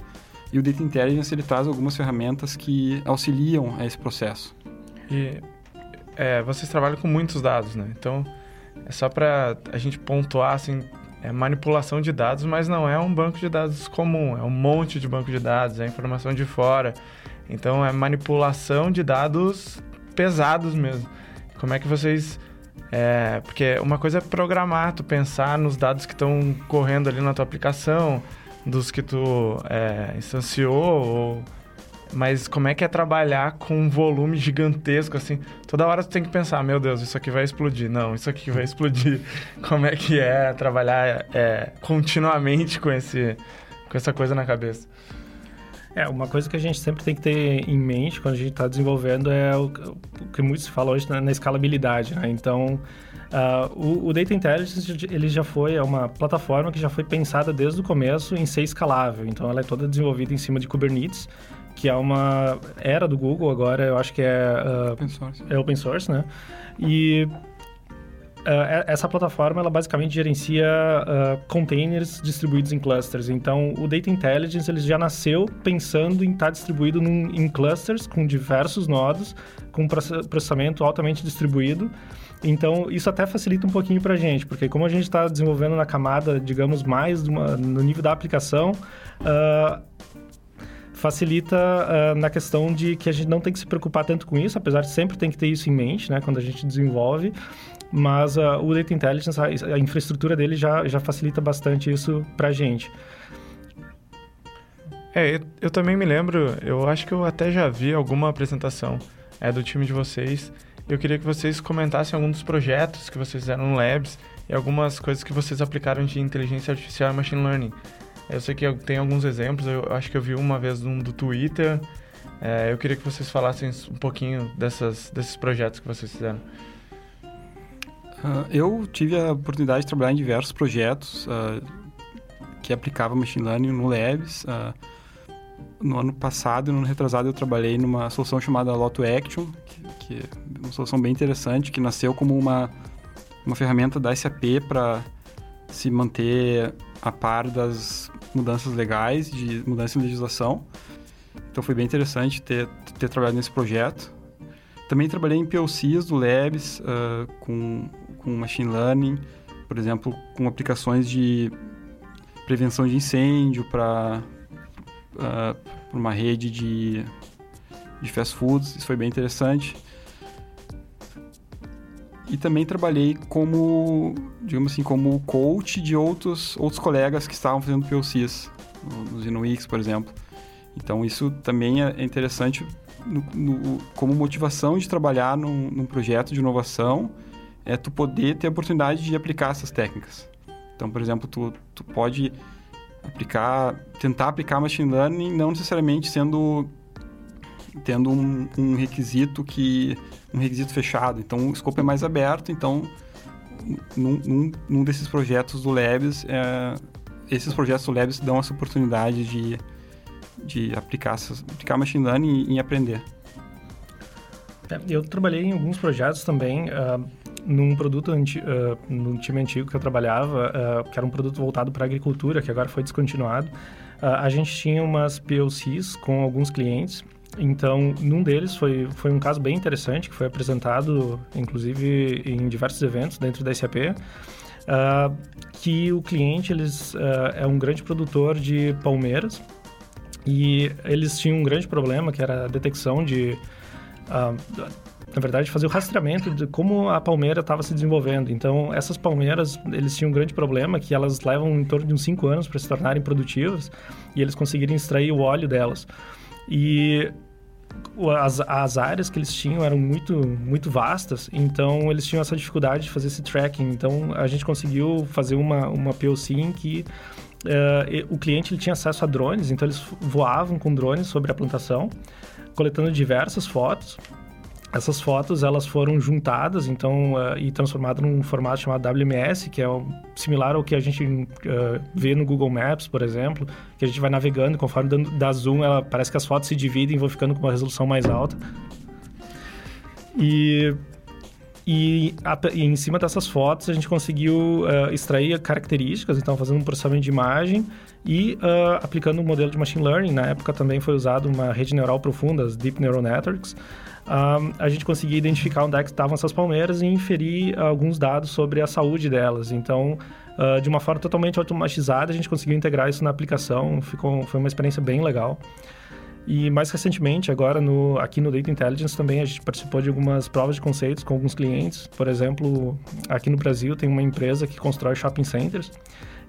E 0.52 0.58
o 0.58 0.64
Data 0.64 0.82
Intelligence, 0.82 1.34
ele 1.34 1.44
traz 1.44 1.68
algumas 1.68 1.96
ferramentas 1.96 2.56
que 2.56 3.02
auxiliam 3.06 3.76
a 3.78 3.86
esse 3.86 3.98
processo. 3.98 4.56
E 5.12 5.42
é, 6.16 6.42
vocês 6.42 6.70
trabalham 6.70 6.98
com 6.98 7.08
muitos 7.08 7.42
dados, 7.42 7.76
né? 7.76 7.88
Então, 7.98 8.26
é 8.86 8.92
só 8.92 9.10
para 9.10 9.58
a 9.72 9.78
gente 9.78 10.00
pontuar, 10.00 10.54
assim, 10.54 10.82
é 11.22 11.32
manipulação 11.32 12.02
de 12.02 12.12
dados, 12.12 12.46
mas 12.46 12.68
não 12.68 12.88
é 12.88 12.98
um 12.98 13.14
banco 13.14 13.38
de 13.38 13.50
dados 13.50 13.88
comum, 13.88 14.38
é 14.38 14.42
um 14.42 14.50
monte 14.50 15.00
de 15.00 15.08
banco 15.08 15.30
de 15.30 15.40
dados, 15.40 15.80
é 15.80 15.86
informação 15.86 16.34
de 16.34 16.46
fora. 16.46 16.94
Então 17.50 17.84
é 17.84 17.92
manipulação 17.92 18.92
de 18.92 19.04
dados 19.04 19.82
pesados 20.16 20.76
mesmo. 20.76 21.10
Como 21.60 21.74
é 21.74 21.80
que 21.80 21.88
vocês. 21.88 22.40
É, 22.92 23.42
porque 23.44 23.78
uma 23.82 23.98
coisa 23.98 24.18
é 24.18 24.22
programar, 24.22 24.94
tu 24.94 25.04
pensar 25.04 25.58
nos 25.58 25.78
dados 25.78 26.06
que 26.06 26.14
estão 26.14 26.56
correndo 26.68 27.08
ali 27.08 27.22
na 27.22 27.34
tua 27.34 27.44
aplicação, 27.44 28.22
dos 28.66 28.92
que 28.92 29.02
tu 29.02 29.58
é, 29.70 30.18
instanciou, 30.18 31.06
ou, 31.06 31.44
mas 32.12 32.48
como 32.48 32.68
é 32.68 32.74
que 32.74 32.84
é 32.84 32.88
trabalhar 32.88 33.54
com 33.54 33.78
um 33.80 33.90
volume 33.90 34.38
gigantesco, 34.38 35.16
assim? 35.16 35.40
Toda 35.68 35.86
hora 35.86 36.04
tu 36.04 36.10
tem 36.10 36.24
que 36.24 36.30
pensar, 36.30 36.64
meu 36.64 36.80
Deus, 36.80 37.02
isso 37.02 37.16
aqui 37.16 37.30
vai 37.30 37.44
explodir. 37.44 37.90
Não, 37.90 38.16
isso 38.16 38.30
aqui 38.30 38.50
vai 38.50 38.64
explodir. 38.64 39.22
Como 39.68 39.86
é 39.86 39.96
que 39.96 40.20
é 40.20 40.52
trabalhar 40.54 41.26
é, 41.34 41.72
continuamente 41.82 42.80
com, 42.80 42.92
esse, 42.92 43.38
com 43.90 43.98
essa 43.98 44.12
coisa 44.12 44.34
na 44.34 44.46
cabeça? 44.46 44.88
É, 46.00 46.08
uma 46.08 46.27
coisa 46.27 46.50
que 46.50 46.56
a 46.56 46.60
gente 46.60 46.79
sempre 46.79 47.03
tem 47.03 47.13
que 47.13 47.20
ter 47.20 47.68
em 47.68 47.77
mente 47.77 48.22
quando 48.22 48.36
a 48.36 48.38
gente 48.38 48.51
está 48.51 48.70
desenvolvendo 48.70 49.29
é 49.29 49.53
o, 49.58 49.70
que 50.32 50.41
muito 50.41 50.62
se 50.62 50.72
fala 50.72 50.91
hoje 50.91 51.10
na, 51.10 51.20
na 51.20 51.29
escalabilidade, 51.29 52.15
né? 52.15 52.29
Então, 52.29 52.79
uh, 53.34 53.70
o, 53.75 54.08
o, 54.08 54.13
Data 54.13 54.34
Intelligence, 54.34 54.89
ele 55.12 55.27
já 55.27 55.44
foi, 55.44 55.74
é 55.75 55.84
uma 55.84 56.08
plataforma 56.08 56.72
que 56.72 56.79
já 56.79 56.88
foi 56.88 57.03
pensada 57.03 57.51
desde 57.51 57.82
o 57.82 57.84
começo 57.84 58.34
em 58.34 58.46
ser 58.46 58.63
escalável. 58.63 59.25
Então, 59.27 59.50
ela 59.50 59.60
é 59.60 59.63
toda 59.63 59.89
desenvolvida 59.89 60.34
em 60.34 60.38
cima 60.38 60.58
de 60.58 60.70
Kubernetes, 60.70 61.27
que 61.75 61.89
é 61.89 61.94
uma 61.94 62.58
era 62.77 63.06
do 63.06 63.18
Google 63.18 63.51
agora, 63.51 63.84
eu 63.84 63.98
acho 63.98 64.13
que 64.13 64.22
é... 64.22 64.53
Uh, 64.65 64.94
open 64.94 65.10
source. 65.10 65.44
É 65.50 65.60
open 65.60 65.75
source, 65.75 66.10
né? 66.10 66.24
E 66.79 67.27
Uh, 68.39 68.88
essa 68.88 69.08
plataforma 69.08 69.60
ela 69.60 69.69
basicamente 69.69 70.13
gerencia 70.13 70.65
uh, 70.65 71.38
containers 71.48 72.22
distribuídos 72.22 72.72
em 72.72 72.79
clusters. 72.79 73.27
Então, 73.27 73.74
o 73.77 73.88
Data 73.88 74.10
Intelligence 74.10 74.72
ele 74.72 74.79
já 74.79 74.98
nasceu 74.98 75.46
pensando 75.63 76.24
em 76.24 76.31
estar 76.31 76.46
tá 76.46 76.51
distribuído 76.51 77.01
num, 77.01 77.29
em 77.36 77.50
clusters 77.50 78.08
com 78.08 78.25
diversos 78.25 78.88
nodos, 78.88 79.36
com 79.74 79.88
processamento 79.88 80.84
altamente 80.86 81.22
distribuído. 81.22 81.91
Então, 82.43 82.89
isso 82.89 83.10
até 83.10 83.25
facilita 83.25 83.67
um 83.67 83.69
pouquinho 83.69 84.01
para 84.01 84.13
a 84.13 84.17
gente, 84.17 84.46
porque 84.46 84.69
como 84.69 84.86
a 84.86 84.89
gente 84.89 85.03
está 85.03 85.27
desenvolvendo 85.27 85.75
na 85.75 85.86
camada, 85.86 86.39
digamos, 86.39 86.84
mais 86.84 87.27
uma, 87.27 87.58
no 87.58 87.81
nível 87.81 88.01
da 88.01 88.13
aplicação, 88.13 88.72
uh, 88.72 89.81
facilita 90.93 91.58
uh, 91.58 92.17
na 92.17 92.29
questão 92.29 92.74
de 92.74 92.96
que 92.96 93.10
a 93.10 93.12
gente 93.12 93.27
não 93.27 93.41
tem 93.41 93.51
que 93.51 93.60
se 93.60 93.65
preocupar 93.65 94.05
tanto 94.05 94.25
com 94.25 94.38
isso, 94.38 94.58
apesar 94.58 94.81
de 94.81 94.89
sempre 94.89 95.17
tem 95.17 95.29
que 95.29 95.38
ter 95.38 95.48
isso 95.48 95.69
em 95.69 95.74
mente, 95.74 96.10
né, 96.10 96.22
quando 96.22 96.38
a 96.38 96.41
gente 96.41 96.65
desenvolve 96.65 97.34
mas 97.91 98.38
uh, 98.38 98.58
o 98.62 98.74
Data 98.74 98.93
Intelligence, 98.93 99.39
a, 99.39 99.46
a, 99.46 99.79
infraestrutura 99.79 100.36
dele 100.36 100.55
já, 100.55 100.88
já 100.88 101.00
facilita 101.00 101.41
bastante 101.41 101.91
isso 101.91 102.25
para 102.38 102.50
a 102.50 102.51
gente. 102.51 102.91
É, 105.13 105.36
eu, 105.36 105.39
eu, 105.62 105.69
também 105.69 105.98
me 105.98 106.05
lembro, 106.05 106.55
eu 106.63 106.88
acho 106.88 107.08
que 107.08 107.12
eu 107.12 107.25
até 107.25 107.51
já 107.51 107.67
vi 107.67 107.93
alguma 107.93 108.29
apresentação 108.29 109.00
é, 109.41 109.51
do 109.51 109.63
time 109.63 109.86
de 109.86 109.93
vocês. 109.93 110.51
Eu 110.88 110.98
queria 110.98 111.17
que 111.17 111.25
vocês 111.25 111.60
comentassem 111.60 112.15
alguns 112.15 112.38
dos 112.38 112.43
projetos 112.43 113.10
que 113.10 113.17
vocês 113.17 113.43
fizeram 113.43 113.69
no 113.69 113.75
Labs 113.75 114.17
e 114.48 114.53
algumas 114.53 115.00
coisas 115.00 115.24
que 115.24 115.34
vocês 115.34 115.62
aplicaram 115.62 116.05
de 116.05 116.19
inteligência 116.19 116.72
artificial 116.72 117.12
e 117.12 117.15
machine 117.15 117.43
learning. 117.43 117.72
Eu 118.29 118.39
sei 118.39 118.53
que 118.53 118.72
tem 118.74 118.98
alguns 118.98 119.24
exemplos, 119.24 119.67
eu 119.67 119.91
acho 119.91 120.12
que 120.12 120.17
eu 120.17 120.22
vi 120.22 120.36
uma 120.36 120.60
vez 120.60 120.84
um 120.84 121.00
do 121.00 121.12
Twitter. 121.12 121.79
É, 122.39 122.72
eu 122.72 122.77
queria 122.77 122.96
que 122.96 123.03
vocês 123.03 123.29
falassem 123.29 123.72
um 123.91 123.96
pouquinho 123.96 124.51
dessas, 124.55 125.10
desses 125.10 125.36
projetos 125.36 125.79
que 125.79 125.88
vocês 125.88 126.12
fizeram. 126.12 126.39
Uh, 128.24 128.46
eu 128.52 128.88
tive 128.92 129.18
a 129.18 129.32
oportunidade 129.32 129.82
de 129.82 129.88
trabalhar 129.88 130.12
em 130.12 130.16
diversos 130.16 130.52
projetos 130.52 131.26
uh, 131.28 131.66
que 132.62 132.74
aplicavam 132.74 133.18
machine 133.18 133.46
learning 133.46 133.72
no 133.72 133.88
Labs. 133.88 134.44
Uh, 134.44 134.74
no 135.82 135.98
ano 135.98 136.12
passado 136.12 136.74
no 136.74 136.80
ano 136.80 136.88
retrasado 136.88 137.30
eu 137.30 137.34
trabalhei 137.34 137.78
numa 137.78 138.10
solução 138.10 138.42
chamada 138.42 138.74
Lotto 138.74 139.02
Action, 139.04 139.46
que, 139.66 139.82
que 140.00 140.16
é 140.20 140.60
uma 140.60 140.72
solução 140.72 141.00
bem 141.00 141.12
interessante, 141.12 141.72
que 141.72 141.80
nasceu 141.80 142.14
como 142.14 142.38
uma, 142.38 142.70
uma 143.46 143.56
ferramenta 143.56 144.00
da 144.00 144.14
SAP 144.14 144.62
para 144.68 145.02
se 145.70 145.90
manter 145.90 146.74
a 147.02 147.12
par 147.12 147.50
das 147.50 148.12
mudanças 148.36 148.74
legais, 148.74 149.32
de 149.32 149.64
mudança 149.66 149.98
em 149.98 150.02
legislação. 150.02 150.66
Então 151.52 151.64
foi 151.64 151.74
bem 151.74 151.86
interessante 151.86 152.42
ter, 152.42 152.68
ter 152.98 153.08
trabalhado 153.08 153.38
nesse 153.38 153.52
projeto. 153.52 154.14
Também 154.90 155.08
trabalhei 155.08 155.38
em 155.38 155.46
POCs 155.46 156.06
do 156.08 156.16
Labs, 156.16 156.80
uh, 156.80 157.28
com 157.40 157.88
com 158.20 158.36
machine 158.36 158.72
learning, 158.72 159.18
por 159.68 159.78
exemplo, 159.78 160.16
com 160.36 160.48
aplicações 160.48 161.10
de 161.10 161.52
prevenção 162.46 162.88
de 162.88 162.96
incêndio 162.96 163.64
para 163.66 164.24
uh, 165.16 165.20
ah, 165.20 165.56
uma 165.94 166.12
rede 166.12 166.50
de, 166.50 167.06
de 168.02 168.12
fast 168.12 168.36
foods, 168.36 168.76
isso 168.76 168.88
foi 168.88 168.96
bem 168.96 169.08
interessante. 169.08 169.76
E 172.28 172.38
também 172.38 172.66
trabalhei 172.66 173.18
como, 173.28 174.14
digamos 174.42 174.72
assim, 174.72 174.84
como 174.84 175.20
coach 175.22 175.82
de 175.82 175.96
outros, 175.96 176.56
outros 176.58 176.80
colegas 176.80 177.28
que 177.28 177.34
estavam 177.34 177.62
fazendo 177.62 177.88
POCs, 177.88 178.52
no 179.12 179.22
Zinux, 179.22 179.66
por 179.66 179.80
exemplo. 179.80 180.14
Então, 180.76 181.04
isso 181.04 181.32
também 181.44 181.84
é 181.84 182.04
interessante 182.04 182.66
no, 183.06 183.24
no, 183.34 183.78
como 183.96 184.14
motivação 184.14 184.78
de 184.78 184.88
trabalhar 184.88 185.36
num, 185.38 185.70
num 185.72 185.86
projeto 185.86 186.34
de 186.34 186.40
inovação 186.40 187.12
é 187.66 187.78
tu 187.78 187.92
poder 187.92 188.36
ter 188.38 188.48
a 188.48 188.50
oportunidade 188.50 189.04
de 189.04 189.16
aplicar 189.16 189.51
essas 189.51 189.72
técnicas. 189.72 190.30
Então, 190.75 190.89
por 190.89 191.01
exemplo, 191.01 191.28
tu, 191.28 191.54
tu 191.75 191.84
pode 191.84 192.32
aplicar, 193.04 193.75
tentar 194.00 194.30
aplicar 194.30 194.60
machine 194.60 194.92
learning 194.92 195.36
não 195.36 195.50
necessariamente 195.50 196.10
sendo 196.10 196.68
tendo 197.84 198.10
um, 198.10 198.48
um, 198.58 198.75
requisito 198.75 199.44
que 199.44 199.98
um 200.34 200.39
requisito 200.39 200.74
fechado. 200.74 201.20
Então, 201.20 201.50
o 201.50 201.54
escopo 201.54 201.80
é 201.80 201.84
mais 201.84 202.04
aberto. 202.04 202.51
Então, 202.51 202.84
num, 203.96 204.20
num, 204.25 204.51
num 204.68 204.84
desses 204.84 205.08
projetos 205.08 205.63
do 205.63 205.70
Labs, 205.70 206.25
é, 206.28 206.75
esses 207.30 207.54
projetos 207.54 207.86
do 207.86 207.92
Labs 207.92 208.20
dão 208.20 208.39
essa 208.39 208.54
oportunidade 208.54 209.24
de, 209.24 209.58
de 210.44 210.74
aplicar, 210.75 211.16
aplicar 211.51 211.78
machine 211.78 212.06
learning 212.06 212.46
e, 212.50 212.54
e 212.56 212.60
aprender. 212.60 213.01
É, 214.70 214.80
eu 214.88 215.04
trabalhei 215.04 215.44
em 215.44 215.51
alguns 215.51 215.78
projetos 215.78 216.24
também. 216.24 216.70
Uh, 216.70 217.06
num 217.46 217.75
produto, 217.75 218.12
anti, 218.12 218.39
uh, 218.39 218.77
num 218.89 219.17
time 219.17 219.41
antigo 219.41 219.69
que 219.69 219.75
eu 219.75 219.79
trabalhava, 219.79 220.51
uh, 220.86 220.89
que 220.89 220.98
era 220.98 221.05
um 221.05 221.10
produto 221.10 221.38
voltado 221.38 221.72
para 221.72 221.86
agricultura, 221.86 222.41
que 222.41 222.51
agora 222.51 222.69
foi 222.69 222.84
descontinuado, 222.84 223.48
uh, 224.01 224.05
a 224.05 224.29
gente 224.29 224.53
tinha 224.55 224.84
umas 224.84 225.19
POCs 225.19 225.96
com 225.98 226.22
alguns 226.22 226.50
clientes. 226.50 227.03
Então, 227.38 227.93
num 228.01 228.24
deles 228.24 228.55
foi, 228.55 228.88
foi 228.96 229.12
um 229.12 229.19
caso 229.19 229.39
bem 229.39 229.55
interessante, 229.55 230.10
que 230.10 230.15
foi 230.15 230.27
apresentado, 230.27 231.19
inclusive, 231.36 232.24
em 232.25 232.48
diversos 232.50 232.81
eventos 232.81 233.17
dentro 233.17 233.43
da 233.43 233.53
SAP, 233.53 233.75
que 235.53 235.93
o 235.93 236.01
cliente 236.01 236.51
eles, 236.51 236.96
é 237.36 237.46
um 237.46 237.58
grande 237.58 237.84
produtor 237.84 238.38
de 238.38 238.75
palmeiras 238.84 239.41
e 240.25 240.72
eles 240.84 241.19
tinham 241.19 241.38
um 241.38 241.43
grande 241.43 241.67
problema, 241.67 242.12
que 242.12 242.22
era 242.22 242.46
a 242.46 242.48
detecção 242.48 243.05
de 243.05 243.38
na 245.16 245.22
verdade, 245.22 245.50
fazer 245.50 245.66
o 245.66 245.70
rastreamento 245.70 246.30
de 246.32 246.46
como 246.46 246.89
a 246.89 247.01
palmeira 247.01 247.42
estava 247.42 247.63
se 247.63 247.74
desenvolvendo. 247.74 248.32
Então, 248.32 248.74
essas 248.74 248.98
palmeiras, 248.98 249.60
eles 249.72 249.98
tinham 249.98 250.10
um 250.10 250.13
grande 250.13 250.34
problema 250.34 250.80
que 250.80 250.94
elas 250.94 251.22
levam 251.22 251.60
em 251.60 251.66
torno 251.66 251.88
de 251.88 251.94
uns 251.94 252.04
5 252.04 252.28
anos 252.28 252.48
para 252.48 252.60
se 252.60 252.68
tornarem 252.68 253.01
produtivas 253.01 253.72
e 254.16 254.22
eles 254.22 254.36
conseguirem 254.36 254.75
extrair 254.75 255.12
o 255.12 255.20
óleo 255.20 255.48
delas. 255.48 255.88
E 256.48 257.12
as, 258.20 258.39
as 258.42 258.78
áreas 258.78 259.10
que 259.10 259.18
eles 259.18 259.34
tinham 259.34 259.63
eram 259.63 259.78
muito, 259.78 260.16
muito 260.28 260.70
vastas, 260.70 261.30
então 261.34 261.89
eles 261.89 262.06
tinham 262.06 262.22
essa 262.22 262.36
dificuldade 262.36 262.84
de 262.84 262.89
fazer 262.92 263.08
esse 263.08 263.24
tracking. 263.24 263.70
Então, 263.70 264.13
a 264.13 264.28
gente 264.28 264.46
conseguiu 264.46 265.08
fazer 265.12 265.36
uma, 265.36 265.68
uma 265.70 265.94
POC 265.94 266.34
em 266.34 266.51
que 266.51 266.86
uh, 267.46 268.13
o 268.13 268.18
cliente 268.18 268.54
ele 268.54 268.62
tinha 268.62 268.74
acesso 268.74 269.04
a 269.04 269.08
drones, 269.08 269.50
então 269.50 269.66
eles 269.66 269.84
voavam 270.00 270.60
com 270.60 270.74
drones 270.74 271.08
sobre 271.08 271.32
a 271.32 271.34
plantação, 271.34 271.89
coletando 272.56 272.92
diversas 272.92 273.48
fotos 273.48 273.98
essas 274.72 275.02
fotos 275.02 275.44
elas 275.44 275.66
foram 275.66 276.00
juntadas 276.00 276.68
então 276.68 277.14
uh, 277.14 277.38
e 277.38 277.52
transformadas 277.52 278.04
num 278.04 278.22
formato 278.22 278.62
chamado 278.62 278.88
WMS, 278.88 279.50
que 279.50 279.62
é 279.62 279.68
similar 280.16 280.56
ao 280.56 280.64
que 280.64 280.76
a 280.76 280.80
gente 280.80 281.04
uh, 281.04 281.28
vê 281.96 282.14
no 282.14 282.26
Google 282.26 282.50
Maps, 282.50 282.88
por 282.88 283.02
exemplo, 283.02 283.48
que 283.78 283.86
a 283.86 283.88
gente 283.88 284.00
vai 284.00 284.10
navegando 284.10 284.58
conforme 284.58 285.04
dá 285.18 285.32
zoom, 285.32 285.64
ela 285.64 285.82
parece 285.82 286.12
que 286.12 286.18
as 286.18 286.26
fotos 286.26 286.48
se 286.48 286.56
dividem 286.56 286.96
e 286.96 287.00
vão 287.00 287.10
ficando 287.10 287.34
com 287.34 287.42
uma 287.42 287.52
resolução 287.52 287.88
mais 287.88 288.06
alta. 288.06 288.38
E 290.18 290.76
e, 291.72 292.16
a, 292.24 292.36
e, 292.52 292.64
em 292.64 292.76
cima 292.76 292.98
dessas 292.98 293.28
fotos 293.28 293.70
a 293.70 293.74
gente 293.74 293.88
conseguiu 293.88 294.64
uh, 294.64 294.92
extrair 294.92 295.40
características, 295.40 296.18
então 296.18 296.36
fazendo 296.36 296.58
um 296.58 296.64
processamento 296.64 297.04
de 297.04 297.10
imagem 297.10 297.64
e 298.04 298.40
uh, 298.42 298.84
aplicando 298.84 299.22
um 299.22 299.24
modelo 299.24 299.52
de 299.52 299.58
machine 299.58 299.84
learning. 299.86 300.12
Na 300.12 300.24
época 300.24 300.52
também 300.52 300.80
foi 300.80 300.96
usado 300.96 301.30
uma 301.30 301.54
rede 301.54 301.76
neural 301.76 302.00
profunda, 302.00 302.44
as 302.44 302.56
Deep 302.56 302.82
Neural 302.82 303.04
Networks, 303.04 303.56
a 304.58 304.68
gente 304.70 304.84
conseguia 304.84 305.18
identificar 305.18 305.66
onde 305.66 305.78
é 305.78 305.84
que 305.84 305.89
estavam 305.89 306.16
essas 306.16 306.34
palmeiras 306.34 306.82
e 306.82 306.86
inferir 306.88 307.58
alguns 307.60 308.00
dados 308.00 308.32
sobre 308.32 308.60
a 308.60 308.66
saúde 308.66 309.08
delas. 309.08 309.51
Então, 309.51 310.00
uh, 310.38 310.60
de 310.60 310.68
uma 310.68 310.80
forma 310.80 311.00
totalmente 311.00 311.38
automatizada, 311.38 312.12
a 312.12 312.16
gente 312.16 312.28
conseguiu 312.28 312.58
integrar 312.58 312.89
isso 312.89 313.04
na 313.04 313.12
aplicação. 313.12 313.80
Ficou, 313.82 314.24
foi 314.24 314.39
uma 314.39 314.48
experiência 314.48 314.82
bem 314.82 315.01
legal. 315.04 315.38
E 316.25 316.50
mais 316.50 316.70
recentemente, 316.70 317.32
agora 317.32 317.62
no, 317.62 317.98
aqui 318.00 318.20
no 318.20 318.32
Data 318.32 318.50
Intelligence 318.50 318.96
também 318.96 319.22
a 319.22 319.25
gente 319.25 319.42
participou 319.42 319.82
de 319.82 319.89
algumas 319.89 320.28
provas 320.28 320.56
de 320.56 320.62
conceitos 320.62 321.04
com 321.04 321.13
alguns 321.13 321.36
clientes. 321.36 321.88
Por 321.88 322.08
exemplo, 322.08 322.78
aqui 323.08 323.30
no 323.30 323.38
Brasil 323.38 323.75
tem 323.75 323.88
uma 323.88 324.01
empresa 324.01 324.46
que 324.46 324.58
constrói 324.58 324.96
shopping 324.96 325.24
centers 325.24 325.72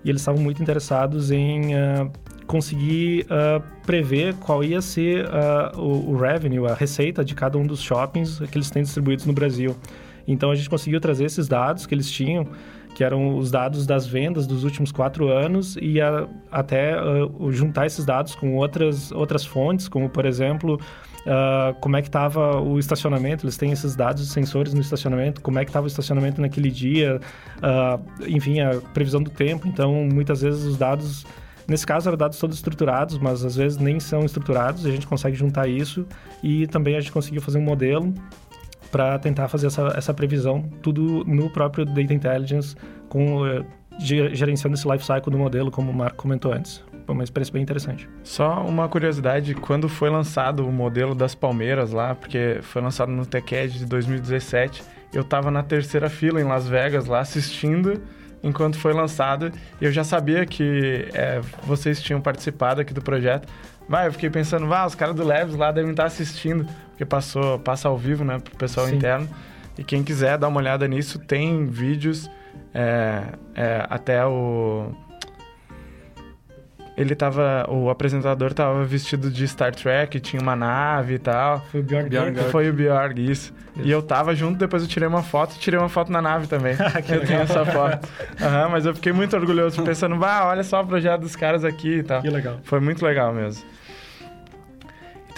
e 0.04 0.08
eles 0.08 0.22
estavam 0.22 0.42
muito 0.42 0.62
interessados 0.62 1.30
em 1.30 1.74
uh, 1.74 2.10
conseguir 2.50 3.26
uh, 3.26 3.62
prever 3.86 4.34
qual 4.34 4.64
ia 4.64 4.82
ser 4.82 5.24
uh, 5.26 5.80
o, 5.80 6.10
o, 6.10 6.16
revenue, 6.16 6.66
a 6.66 6.74
receita 6.74 7.24
de 7.24 7.32
cada 7.32 7.56
um 7.56 7.64
dos 7.64 7.80
shoppings 7.80 8.40
que 8.50 8.58
eles 8.58 8.68
têm 8.68 8.82
distribuídos 8.82 9.24
no 9.24 9.32
Brasil. 9.32 9.76
Então 10.26 10.50
a 10.50 10.56
gente 10.56 10.68
conseguiu 10.68 11.00
trazer 11.00 11.26
esses 11.26 11.46
dados 11.46 11.86
que 11.86 11.94
eles 11.94 12.10
tinham, 12.10 12.44
que 12.92 13.04
eram 13.04 13.38
os 13.38 13.52
dados 13.52 13.86
das 13.86 14.04
vendas 14.04 14.48
dos 14.48 14.64
últimos 14.64 14.90
quatro 14.90 15.28
anos, 15.28 15.78
e 15.80 16.00
a, 16.00 16.26
até 16.50 17.00
uh, 17.00 17.52
juntar 17.52 17.86
esses 17.86 18.04
dados 18.04 18.34
com 18.34 18.56
outras, 18.56 19.12
outras 19.12 19.46
fontes, 19.46 19.86
como 19.86 20.10
por 20.10 20.26
exemplo. 20.26 20.80
Uh, 21.20 21.78
como 21.80 21.98
é 21.98 22.02
que 22.02 22.08
estava 22.08 22.62
o 22.62 22.78
estacionamento, 22.78 23.44
eles 23.44 23.58
têm 23.58 23.70
esses 23.72 23.94
dados 23.94 24.26
de 24.26 24.32
sensores 24.32 24.72
no 24.72 24.80
estacionamento, 24.80 25.42
como 25.42 25.58
é 25.58 25.64
que 25.66 25.68
estava 25.68 25.84
o 25.84 25.86
estacionamento 25.86 26.40
naquele 26.40 26.70
dia, 26.70 27.20
uh, 27.58 28.26
enfim, 28.26 28.60
a 28.60 28.80
previsão 28.94 29.22
do 29.22 29.30
tempo. 29.30 29.68
Então, 29.68 30.08
muitas 30.10 30.40
vezes 30.40 30.64
os 30.64 30.78
dados 30.78 31.26
Nesse 31.70 31.86
caso, 31.86 32.08
eram 32.08 32.18
dados 32.18 32.36
todos 32.36 32.56
estruturados, 32.56 33.16
mas 33.16 33.44
às 33.44 33.54
vezes 33.54 33.78
nem 33.78 34.00
são 34.00 34.24
estruturados, 34.24 34.84
a 34.84 34.90
gente 34.90 35.06
consegue 35.06 35.36
juntar 35.36 35.68
isso 35.68 36.04
e 36.42 36.66
também 36.66 36.96
a 36.96 37.00
gente 37.00 37.12
conseguiu 37.12 37.40
fazer 37.40 37.58
um 37.58 37.62
modelo 37.62 38.12
para 38.90 39.16
tentar 39.20 39.46
fazer 39.46 39.68
essa, 39.68 39.82
essa 39.94 40.12
previsão, 40.12 40.68
tudo 40.82 41.24
no 41.24 41.48
próprio 41.48 41.84
Data 41.84 42.12
Intelligence, 42.12 42.74
com 43.08 43.42
uh, 43.42 43.64
gerenciando 44.00 44.74
esse 44.74 44.88
life 44.90 45.04
cycle 45.06 45.30
do 45.30 45.38
modelo, 45.38 45.70
como 45.70 45.92
o 45.92 45.94
Marco 45.94 46.16
comentou 46.16 46.52
antes. 46.52 46.82
Foi 47.06 47.14
uma 47.14 47.22
experiência 47.22 47.52
bem 47.52 47.62
interessante. 47.62 48.08
Só 48.24 48.66
uma 48.66 48.88
curiosidade, 48.88 49.54
quando 49.54 49.88
foi 49.88 50.10
lançado 50.10 50.66
o 50.66 50.72
modelo 50.72 51.14
das 51.14 51.36
Palmeiras 51.36 51.92
lá, 51.92 52.16
porque 52.16 52.58
foi 52.62 52.82
lançado 52.82 53.12
no 53.12 53.24
TechEd 53.24 53.78
de 53.78 53.86
2017, 53.86 54.82
eu 55.12 55.22
estava 55.22 55.52
na 55.52 55.62
terceira 55.62 56.10
fila 56.10 56.40
em 56.40 56.44
Las 56.44 56.66
Vegas 56.66 57.06
lá 57.06 57.20
assistindo 57.20 58.02
enquanto 58.42 58.78
foi 58.78 58.92
lançado. 58.92 59.52
E 59.80 59.84
eu 59.84 59.92
já 59.92 60.04
sabia 60.04 60.46
que 60.46 61.08
é, 61.12 61.40
vocês 61.64 62.00
tinham 62.02 62.20
participado 62.20 62.80
aqui 62.80 62.92
do 62.92 63.02
projeto. 63.02 63.48
Vai, 63.88 64.06
eu 64.06 64.12
fiquei 64.12 64.30
pensando, 64.30 64.66
vá, 64.66 64.86
os 64.86 64.94
caras 64.94 65.14
do 65.14 65.24
Leves 65.24 65.56
lá 65.56 65.72
devem 65.72 65.90
estar 65.90 66.04
assistindo, 66.04 66.66
porque 66.90 67.04
passou, 67.04 67.58
passa 67.58 67.88
ao 67.88 67.98
vivo, 67.98 68.24
né, 68.24 68.38
pro 68.38 68.56
pessoal 68.56 68.86
Sim. 68.86 68.96
interno. 68.96 69.28
E 69.76 69.82
quem 69.82 70.02
quiser 70.02 70.38
dar 70.38 70.48
uma 70.48 70.58
olhada 70.58 70.86
nisso, 70.86 71.18
tem 71.18 71.66
vídeos 71.66 72.30
é, 72.72 73.22
é, 73.54 73.86
até 73.88 74.24
o 74.24 74.92
ele 77.00 77.14
tava. 77.14 77.66
O 77.68 77.88
apresentador 77.88 78.52
tava 78.52 78.84
vestido 78.84 79.30
de 79.30 79.48
Star 79.48 79.74
Trek, 79.74 80.20
tinha 80.20 80.40
uma 80.40 80.54
nave 80.54 81.14
e 81.14 81.18
tal. 81.18 81.64
Foi 81.70 81.80
o 81.80 81.82
Bjorn, 81.82 82.08
Bjorn 82.10 82.36
Foi 82.50 82.68
o 82.68 82.72
Bjorn, 82.72 83.30
isso. 83.30 83.52
isso. 83.74 83.88
E 83.88 83.90
eu 83.90 84.02
tava 84.02 84.34
junto, 84.34 84.58
depois 84.58 84.82
eu 84.82 84.88
tirei 84.88 85.08
uma 85.08 85.22
foto 85.22 85.58
tirei 85.58 85.78
uma 85.78 85.88
foto 85.88 86.12
na 86.12 86.20
nave 86.20 86.46
também. 86.46 86.74
eu 87.08 87.24
tenho 87.24 87.40
essa 87.40 87.64
foto. 87.64 88.06
Uhum, 88.40 88.70
mas 88.70 88.84
eu 88.84 88.94
fiquei 88.94 89.12
muito 89.12 89.34
orgulhoso, 89.34 89.82
pensando, 89.82 90.16
bah, 90.16 90.46
olha 90.46 90.62
só 90.62 90.82
o 90.82 90.86
projeto 90.86 91.22
dos 91.22 91.34
caras 91.34 91.64
aqui 91.64 91.98
e 91.98 92.02
tal. 92.02 92.20
Que 92.20 92.28
legal. 92.28 92.58
Foi 92.64 92.80
muito 92.80 93.04
legal 93.04 93.32
mesmo. 93.32 93.64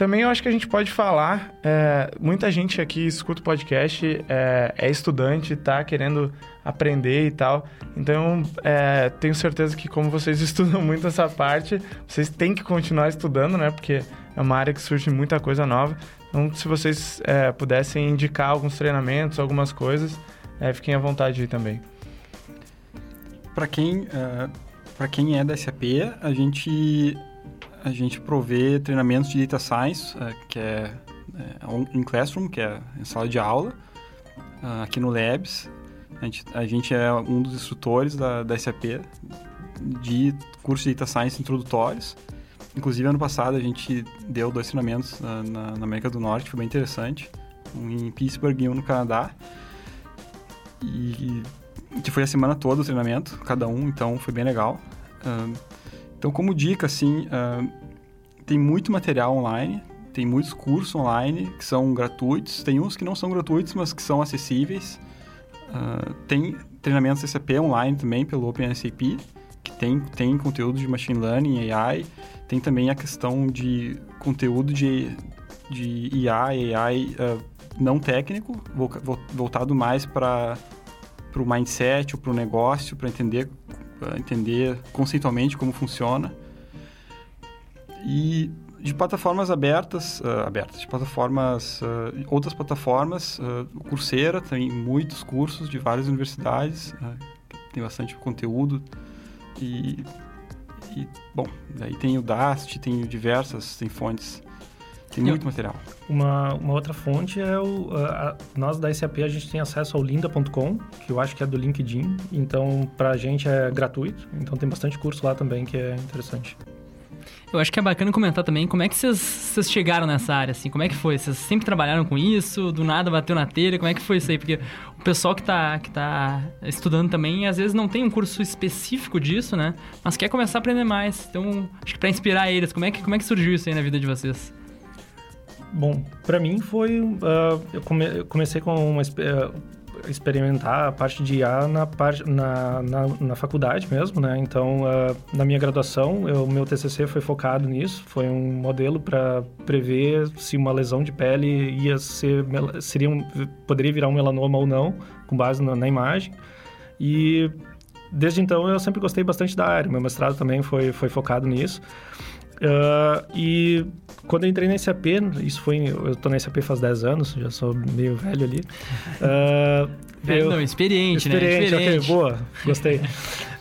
Também 0.02 0.22
eu 0.22 0.28
acho 0.28 0.42
que 0.42 0.48
a 0.48 0.50
gente 0.50 0.66
pode 0.66 0.90
falar, 0.90 1.54
é, 1.62 2.10
muita 2.18 2.50
gente 2.50 2.80
aqui 2.80 3.06
escuta 3.06 3.40
o 3.40 3.44
podcast, 3.44 4.04
é, 4.28 4.74
é 4.76 4.90
estudante, 4.90 5.54
tá 5.54 5.84
querendo 5.84 6.32
aprender 6.64 7.28
e 7.28 7.30
tal. 7.30 7.68
Então, 7.96 8.42
é, 8.64 9.10
tenho 9.10 9.32
certeza 9.32 9.76
que 9.76 9.86
como 9.86 10.10
vocês 10.10 10.40
estudam 10.42 10.82
muito 10.82 11.06
essa 11.06 11.28
parte, 11.28 11.80
vocês 12.04 12.28
têm 12.28 12.52
que 12.52 12.64
continuar 12.64 13.10
estudando, 13.10 13.56
né? 13.56 13.70
Porque 13.70 14.02
é 14.34 14.40
uma 14.40 14.56
área 14.56 14.74
que 14.74 14.82
surge 14.82 15.08
muita 15.08 15.38
coisa 15.38 15.64
nova. 15.64 15.96
Então, 16.30 16.52
se 16.52 16.66
vocês 16.66 17.22
é, 17.22 17.52
pudessem 17.52 18.08
indicar 18.08 18.50
alguns 18.50 18.76
treinamentos, 18.76 19.38
algumas 19.38 19.70
coisas, 19.70 20.18
é, 20.58 20.72
fiquem 20.72 20.96
à 20.96 20.98
vontade 20.98 21.42
aí 21.42 21.46
também. 21.46 21.80
Para 23.54 23.68
quem, 23.68 24.00
uh, 24.00 25.08
quem 25.12 25.38
é 25.38 25.44
da 25.44 25.56
SAP, 25.56 25.84
a 26.20 26.32
gente 26.34 27.16
a 27.84 27.90
gente 27.90 28.20
provê 28.20 28.78
treinamentos 28.78 29.30
de 29.30 29.46
Data 29.46 29.58
Science, 29.58 30.16
uh, 30.16 30.34
que 30.48 30.58
é, 30.58 30.94
é 31.34 31.96
em 31.96 32.02
Classroom, 32.02 32.48
que 32.48 32.60
é 32.60 32.80
em 32.98 33.04
sala 33.04 33.28
de 33.28 33.38
aula, 33.38 33.72
uh, 34.62 34.82
aqui 34.82 35.00
no 35.00 35.10
Labs. 35.10 35.68
A 36.20 36.24
gente, 36.24 36.44
a 36.54 36.66
gente, 36.66 36.94
é 36.94 37.12
um 37.12 37.42
dos 37.42 37.54
instrutores 37.54 38.14
da, 38.14 38.42
da 38.42 38.56
SAP 38.56 39.00
de 40.00 40.34
curso 40.62 40.84
de 40.84 40.94
Data 40.94 41.06
Science 41.06 41.40
introdutórios. 41.40 42.16
Inclusive, 42.76 43.08
ano 43.08 43.18
passado, 43.18 43.56
a 43.56 43.60
gente 43.60 44.04
deu 44.28 44.50
dois 44.50 44.68
treinamentos 44.68 45.20
na, 45.20 45.42
na, 45.42 45.70
na 45.72 45.84
América 45.84 46.08
do 46.08 46.20
Norte, 46.20 46.48
foi 46.48 46.58
bem 46.58 46.66
interessante. 46.66 47.30
Um 47.74 47.90
em 47.90 48.10
Pittsburgh 48.10 48.60
e 48.60 48.68
um 48.68 48.74
no 48.74 48.82
Canadá. 48.82 49.30
E 50.82 51.42
que 52.02 52.10
foi 52.10 52.22
a 52.22 52.26
semana 52.26 52.54
toda 52.54 52.80
o 52.80 52.84
treinamento, 52.84 53.38
cada 53.40 53.66
um, 53.68 53.88
então 53.88 54.18
foi 54.18 54.32
bem 54.32 54.44
legal. 54.44 54.80
Uh, 55.24 55.52
então, 56.22 56.30
como 56.30 56.54
dica, 56.54 56.86
assim, 56.86 57.26
uh, 57.26 57.68
tem 58.46 58.56
muito 58.56 58.92
material 58.92 59.36
online, 59.36 59.82
tem 60.12 60.24
muitos 60.24 60.52
cursos 60.52 60.94
online 60.94 61.52
que 61.58 61.64
são 61.64 61.92
gratuitos, 61.92 62.62
tem 62.62 62.78
uns 62.78 62.96
que 62.96 63.04
não 63.04 63.16
são 63.16 63.28
gratuitos, 63.28 63.74
mas 63.74 63.92
que 63.92 64.00
são 64.00 64.22
acessíveis. 64.22 65.00
Uh, 65.68 66.14
tem 66.28 66.56
treinamentos 66.80 67.28
SAP 67.28 67.50
online 67.60 67.96
também 67.96 68.24
pelo 68.24 68.48
OpenSAP, 68.48 69.18
que 69.64 69.72
tem, 69.72 69.98
tem 69.98 70.38
conteúdo 70.38 70.78
de 70.78 70.86
Machine 70.86 71.18
Learning, 71.18 71.72
AI, 71.72 72.06
tem 72.46 72.60
também 72.60 72.88
a 72.88 72.94
questão 72.94 73.48
de 73.48 73.98
conteúdo 74.20 74.72
de, 74.72 75.16
de 75.68 76.08
IA, 76.12 76.44
AI 76.44 77.16
uh, 77.18 77.42
não 77.80 77.98
técnico, 77.98 78.62
voltado 79.34 79.74
mais 79.74 80.06
para 80.06 80.56
o 81.34 81.44
mindset 81.44 82.14
ou 82.14 82.22
para 82.22 82.30
o 82.30 82.34
negócio, 82.34 82.94
para 82.94 83.08
entender 83.08 83.50
entender 84.16 84.78
conceitualmente 84.92 85.56
como 85.56 85.72
funciona. 85.72 86.34
E 88.04 88.50
de 88.80 88.92
plataformas 88.92 89.48
abertas, 89.48 90.20
uh, 90.20 90.40
abertas, 90.44 90.80
de 90.80 90.88
plataformas, 90.88 91.80
uh, 91.82 91.86
outras 92.26 92.52
plataformas, 92.52 93.38
uh, 93.38 93.64
Coursera 93.88 94.40
tem 94.40 94.68
muitos 94.68 95.22
cursos 95.22 95.68
de 95.68 95.78
várias 95.78 96.08
universidades, 96.08 96.92
tem 97.72 97.80
bastante 97.80 98.16
conteúdo 98.16 98.82
e, 99.60 100.04
e, 100.96 101.06
bom, 101.32 101.46
daí 101.78 101.94
tem 101.94 102.18
o 102.18 102.22
Dast, 102.22 102.76
tem 102.80 103.02
diversas, 103.02 103.76
tem 103.76 103.88
fontes 103.88 104.42
tem 105.12 105.24
muito 105.24 105.44
material. 105.44 105.74
Uma, 106.08 106.54
uma 106.54 106.72
outra 106.72 106.92
fonte 106.92 107.40
é 107.40 107.58
o. 107.58 107.94
A, 107.94 108.36
nós 108.56 108.78
da 108.78 108.92
SAP 108.92 109.18
a 109.18 109.28
gente 109.28 109.50
tem 109.50 109.60
acesso 109.60 109.96
ao 109.96 110.02
linda.com, 110.02 110.78
que 111.06 111.12
eu 111.12 111.20
acho 111.20 111.36
que 111.36 111.42
é 111.42 111.46
do 111.46 111.56
LinkedIn. 111.56 112.16
Então, 112.32 112.90
para 112.96 113.10
a 113.10 113.16
gente 113.16 113.48
é 113.48 113.70
gratuito. 113.70 114.28
Então, 114.40 114.56
tem 114.56 114.68
bastante 114.68 114.98
curso 114.98 115.24
lá 115.24 115.34
também 115.34 115.64
que 115.64 115.76
é 115.76 115.94
interessante. 115.96 116.56
Eu 117.52 117.58
acho 117.58 117.70
que 117.70 117.78
é 117.78 117.82
bacana 117.82 118.10
comentar 118.10 118.42
também 118.42 118.66
como 118.66 118.82
é 118.82 118.88
que 118.88 118.96
vocês 118.96 119.70
chegaram 119.70 120.06
nessa 120.06 120.34
área, 120.34 120.52
assim, 120.52 120.70
como 120.70 120.82
é 120.82 120.88
que 120.88 120.94
foi? 120.94 121.18
Vocês 121.18 121.36
sempre 121.36 121.66
trabalharam 121.66 122.02
com 122.02 122.16
isso, 122.16 122.72
do 122.72 122.82
nada 122.82 123.10
bateu 123.10 123.36
na 123.36 123.44
telha, 123.44 123.78
como 123.78 123.90
é 123.90 123.94
que 123.94 124.00
foi 124.00 124.16
isso 124.16 124.30
aí? 124.30 124.38
Porque 124.38 124.58
o 124.98 125.02
pessoal 125.02 125.34
que 125.34 125.42
tá, 125.42 125.78
que 125.78 125.90
tá 125.90 126.42
estudando 126.62 127.10
também, 127.10 127.46
às 127.46 127.58
vezes 127.58 127.74
não 127.74 127.88
tem 127.88 128.02
um 128.02 128.10
curso 128.10 128.40
específico 128.40 129.20
disso, 129.20 129.54
né? 129.54 129.74
Mas 130.02 130.16
quer 130.16 130.30
começar 130.30 130.58
a 130.58 130.60
aprender 130.60 130.84
mais. 130.84 131.26
Então, 131.28 131.68
acho 131.84 131.92
que 131.92 132.00
pra 132.00 132.08
inspirar 132.08 132.50
eles, 132.50 132.72
como 132.72 132.86
é 132.86 132.90
que, 132.90 133.02
como 133.02 133.14
é 133.14 133.18
que 133.18 133.24
surgiu 133.24 133.52
isso 133.52 133.68
aí 133.68 133.74
na 133.74 133.82
vida 133.82 134.00
de 134.00 134.06
vocês? 134.06 134.52
Bom, 135.72 136.04
para 136.24 136.38
mim 136.38 136.58
foi... 136.60 137.00
Uh, 137.00 137.60
eu, 137.72 137.80
come, 137.80 138.18
eu, 138.18 138.26
comecei 138.26 138.60
com 138.60 138.74
uma... 138.74 139.02
Uh, 139.02 139.72
experimentar 140.08 140.88
a 140.88 140.92
parte 140.92 141.22
de 141.22 141.36
IA 141.36 141.68
na, 141.68 141.88
na, 142.26 142.82
na, 142.82 143.08
na 143.20 143.36
faculdade 143.36 143.86
mesmo, 143.90 144.20
né? 144.20 144.36
Então, 144.38 144.82
uh, 144.82 145.16
na 145.32 145.44
minha 145.44 145.58
graduação, 145.58 146.24
o 146.24 146.46
meu 146.46 146.64
TCC 146.64 147.06
foi 147.06 147.20
focado 147.20 147.68
nisso. 147.68 148.02
Foi 148.06 148.28
um 148.28 148.52
modelo 148.52 148.98
para 148.98 149.42
prever 149.64 150.28
se 150.36 150.56
uma 150.56 150.72
lesão 150.72 151.02
de 151.02 151.12
pele 151.12 151.70
ia 151.70 151.98
ser, 151.98 152.44
seria 152.80 153.08
um, 153.08 153.22
poderia 153.66 153.92
virar 153.92 154.08
um 154.08 154.12
melanoma 154.12 154.58
ou 154.58 154.66
não, 154.66 154.94
com 155.26 155.36
base 155.36 155.62
na, 155.62 155.76
na 155.76 155.86
imagem. 155.86 156.32
E 156.98 157.50
desde 158.10 158.40
então 158.40 158.68
eu 158.68 158.78
sempre 158.78 159.00
gostei 159.00 159.24
bastante 159.24 159.56
da 159.56 159.66
área. 159.66 159.90
Meu 159.90 160.00
mestrado 160.00 160.36
também 160.36 160.62
foi, 160.62 160.92
foi 160.92 161.08
focado 161.08 161.46
nisso. 161.46 161.80
Uh, 162.62 163.26
e 163.34 163.84
quando 164.28 164.44
eu 164.44 164.50
entrei 164.50 164.68
na 164.68 164.78
SAP, 164.78 165.06
isso 165.42 165.60
foi. 165.60 165.88
Eu 165.88 166.14
tô 166.14 166.28
na 166.28 166.38
SAP 166.38 166.58
faz 166.62 166.80
10 166.80 167.04
anos, 167.04 167.32
já 167.32 167.50
sou 167.50 167.74
meio 167.74 168.16
velho 168.16 168.44
ali. 168.44 168.60
Uh, 169.20 169.90
velho, 170.22 170.42
eu, 170.42 170.50
não, 170.50 170.60
experiente, 170.60 171.28
experiente, 171.28 171.74
né? 171.74 171.80
Experiente, 171.80 172.06
ok, 172.06 172.14
boa, 172.14 172.38
gostei. 172.64 173.00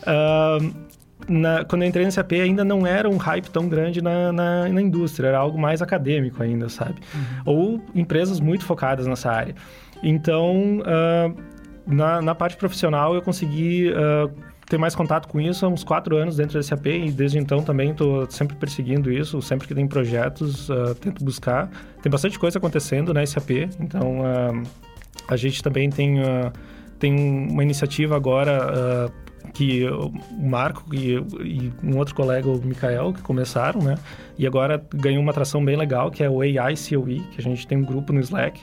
Uh, 0.02 0.92
na, 1.28 1.64
quando 1.64 1.82
eu 1.82 1.88
entrei 1.88 2.04
na 2.04 2.12
SAP 2.12 2.32
ainda 2.32 2.64
não 2.64 2.86
era 2.86 3.08
um 3.08 3.16
hype 3.16 3.50
tão 3.50 3.68
grande 3.68 4.00
na, 4.00 4.32
na, 4.32 4.68
na 4.68 4.80
indústria, 4.80 5.28
era 5.28 5.38
algo 5.38 5.58
mais 5.58 5.82
acadêmico 5.82 6.40
ainda, 6.40 6.68
sabe? 6.68 7.00
Uhum. 7.12 7.42
Ou 7.44 7.84
empresas 7.94 8.38
muito 8.38 8.64
focadas 8.64 9.06
nessa 9.06 9.30
área. 9.30 9.54
Então, 10.02 10.82
na, 11.86 12.20
na 12.20 12.34
parte 12.34 12.56
profissional 12.56 13.14
eu 13.14 13.22
consegui 13.22 13.92
ter 14.72 14.78
mais 14.78 14.94
contato 14.94 15.28
com 15.28 15.38
isso 15.38 15.66
há 15.66 15.68
uns 15.68 15.84
quatro 15.84 16.16
anos 16.16 16.36
dentro 16.36 16.54
da 16.54 16.62
SAP 16.62 16.86
e 16.86 17.10
desde 17.10 17.38
então 17.38 17.62
também 17.62 17.90
estou 17.90 18.28
sempre 18.30 18.56
perseguindo 18.56 19.12
isso, 19.12 19.42
sempre 19.42 19.68
que 19.68 19.74
tem 19.74 19.86
projetos, 19.86 20.70
uh, 20.70 20.94
tento 20.98 21.22
buscar. 21.22 21.68
Tem 22.00 22.10
bastante 22.10 22.38
coisa 22.38 22.56
acontecendo 22.56 23.12
na 23.12 23.24
SAP, 23.26 23.50
então 23.78 24.20
uh, 24.20 24.62
a 25.28 25.36
gente 25.36 25.62
também 25.62 25.90
tem, 25.90 26.20
uh, 26.20 26.50
tem 26.98 27.14
uma 27.50 27.62
iniciativa 27.62 28.16
agora 28.16 29.12
que 29.52 29.86
o 29.86 30.10
Marco 30.40 30.82
e, 30.94 31.16
e, 31.44 31.72
um 31.82 31.98
outro 31.98 32.14
colega, 32.14 32.48
o 32.48 32.56
Mikael, 32.64 33.12
que 33.12 33.20
começaram, 33.20 33.82
né? 33.82 33.96
E 34.38 34.46
agora 34.46 34.82
ganhou 34.94 35.20
uma 35.20 35.32
atração 35.32 35.62
bem 35.62 35.76
legal, 35.76 36.10
que 36.10 36.24
é 36.24 36.30
o 36.30 36.40
AI 36.40 36.74
COE, 36.76 37.20
que 37.32 37.38
a 37.38 37.42
gente 37.42 37.66
tem 37.66 37.76
um 37.76 37.84
grupo 37.84 38.10
no 38.10 38.20
Slack, 38.20 38.62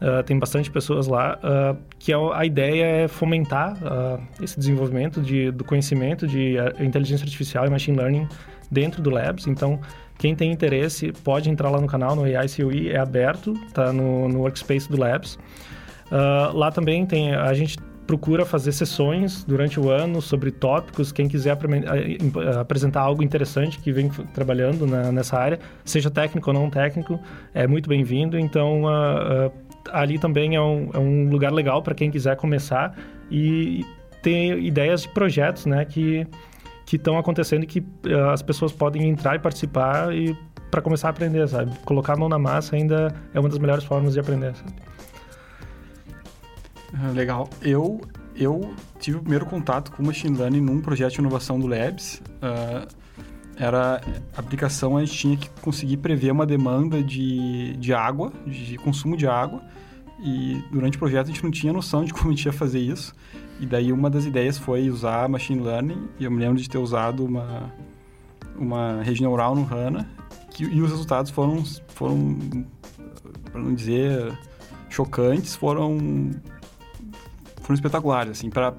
Uh, 0.00 0.22
tem 0.22 0.38
bastante 0.38 0.70
pessoas 0.70 1.08
lá, 1.08 1.38
uh, 1.42 1.76
que 1.98 2.12
a, 2.12 2.16
é 2.16 2.30
a, 2.34 2.46
ideia 2.46 2.84
é 2.84 3.08
fomentar 3.08 3.76
uh, 3.82 4.22
esse 4.40 4.56
desenvolvimento 4.56 5.20
de, 5.20 5.50
do 5.50 5.64
conhecimento 5.64 6.24
de 6.24 6.54
inteligência 6.78 7.24
artificial 7.24 7.66
e 7.66 7.70
machine 7.70 7.96
learning 7.96 8.28
dentro 8.70 9.02
do 9.02 9.10
Labs. 9.10 9.48
Então, 9.48 9.80
quem 10.16 10.36
tem 10.36 10.52
interesse 10.52 11.12
pode 11.24 11.50
entrar 11.50 11.68
lá 11.68 11.80
no 11.80 11.88
canal, 11.88 12.14
no 12.14 12.22
AICOE, 12.22 12.90
é 12.90 12.98
aberto, 12.98 13.54
tá 13.74 13.92
no, 13.92 14.28
no 14.28 14.40
workspace 14.40 14.88
do 14.88 14.96
Labs. 14.96 15.36
lá 16.54 16.70
também 16.70 17.04
tem, 17.04 17.34
a 17.34 17.52
gente 17.54 17.76
procura 18.08 18.46
fazer 18.46 18.72
sessões 18.72 19.44
durante 19.44 19.78
o 19.78 19.90
ano 19.90 20.22
sobre 20.22 20.50
tópicos. 20.50 21.12
Quem 21.12 21.28
quiser 21.28 21.56
apresentar 22.58 23.02
algo 23.02 23.22
interessante 23.22 23.78
que 23.78 23.92
vem 23.92 24.08
trabalhando 24.32 24.86
na, 24.86 25.12
nessa 25.12 25.36
área, 25.36 25.60
seja 25.84 26.10
técnico 26.10 26.50
ou 26.50 26.54
não 26.54 26.70
técnico, 26.70 27.20
é 27.52 27.66
muito 27.66 27.86
bem-vindo. 27.86 28.38
Então, 28.38 28.84
uh, 28.84 29.48
uh, 29.48 29.67
ali 29.92 30.18
também 30.18 30.54
é 30.54 30.60
um, 30.60 30.90
é 30.92 30.98
um 30.98 31.28
lugar 31.28 31.52
legal 31.52 31.82
para 31.82 31.94
quem 31.94 32.10
quiser 32.10 32.36
começar 32.36 32.96
e 33.30 33.84
ter 34.22 34.58
ideias 34.58 35.02
de 35.02 35.08
projetos, 35.08 35.66
né, 35.66 35.84
que 35.84 36.26
que 36.84 36.96
estão 36.96 37.18
acontecendo 37.18 37.64
e 37.64 37.66
que 37.66 37.80
uh, 37.80 38.30
as 38.32 38.40
pessoas 38.40 38.72
podem 38.72 39.10
entrar 39.10 39.36
e 39.36 39.38
participar 39.38 40.14
e 40.14 40.34
para 40.70 40.80
começar 40.80 41.08
a 41.08 41.10
aprender, 41.10 41.46
sabe? 41.46 41.70
Colocar 41.84 42.14
a 42.14 42.16
mão 42.16 42.30
na 42.30 42.38
massa 42.38 42.76
ainda 42.76 43.14
é 43.34 43.38
uma 43.38 43.48
das 43.50 43.58
melhores 43.58 43.84
formas 43.84 44.14
de 44.14 44.20
aprender, 44.20 44.54
sabe? 44.56 44.72
Ah, 46.94 47.10
legal. 47.10 47.46
Eu 47.60 48.00
eu 48.34 48.74
tive 48.98 49.18
o 49.18 49.20
primeiro 49.20 49.44
contato 49.44 49.92
com 49.92 50.02
machine 50.02 50.34
learning 50.38 50.62
num 50.62 50.80
projeto 50.80 51.12
de 51.12 51.20
inovação 51.20 51.60
do 51.60 51.66
Labs. 51.66 52.22
Uh, 52.36 52.88
era 53.58 54.00
aplicação 54.36 54.96
a 54.96 55.04
gente 55.04 55.18
tinha 55.18 55.36
que 55.36 55.50
conseguir 55.60 55.96
prever 55.96 56.30
uma 56.30 56.46
demanda 56.46 57.02
de, 57.02 57.76
de 57.76 57.92
água, 57.92 58.32
de 58.46 58.78
consumo 58.78 59.16
de 59.16 59.26
água, 59.26 59.60
e 60.20 60.62
durante 60.70 60.96
o 60.96 60.98
projeto 60.98 61.26
a 61.26 61.28
gente 61.28 61.42
não 61.42 61.50
tinha 61.50 61.72
noção 61.72 62.04
de 62.04 62.12
como 62.14 62.28
a 62.28 62.30
gente 62.30 62.46
ia 62.46 62.52
fazer 62.52 62.80
isso. 62.80 63.14
E 63.60 63.66
daí 63.66 63.92
uma 63.92 64.08
das 64.08 64.24
ideias 64.24 64.56
foi 64.56 64.88
usar 64.88 65.28
machine 65.28 65.60
learning, 65.60 66.08
e 66.18 66.24
eu 66.24 66.30
me 66.30 66.38
lembro 66.38 66.60
de 66.60 66.68
ter 66.68 66.78
usado 66.78 67.24
uma, 67.24 67.72
uma 68.56 69.02
rede 69.02 69.20
neural 69.20 69.54
no 69.54 69.62
HANA, 69.62 70.08
que, 70.50 70.64
e 70.64 70.80
os 70.80 70.90
resultados 70.90 71.30
foram, 71.30 71.64
foram 71.88 72.38
para 73.50 73.60
não 73.60 73.74
dizer 73.74 74.36
chocantes, 74.88 75.54
foram, 75.56 76.30
foram 77.62 77.74
espetaculares, 77.74 78.32
assim, 78.32 78.48
para 78.48 78.74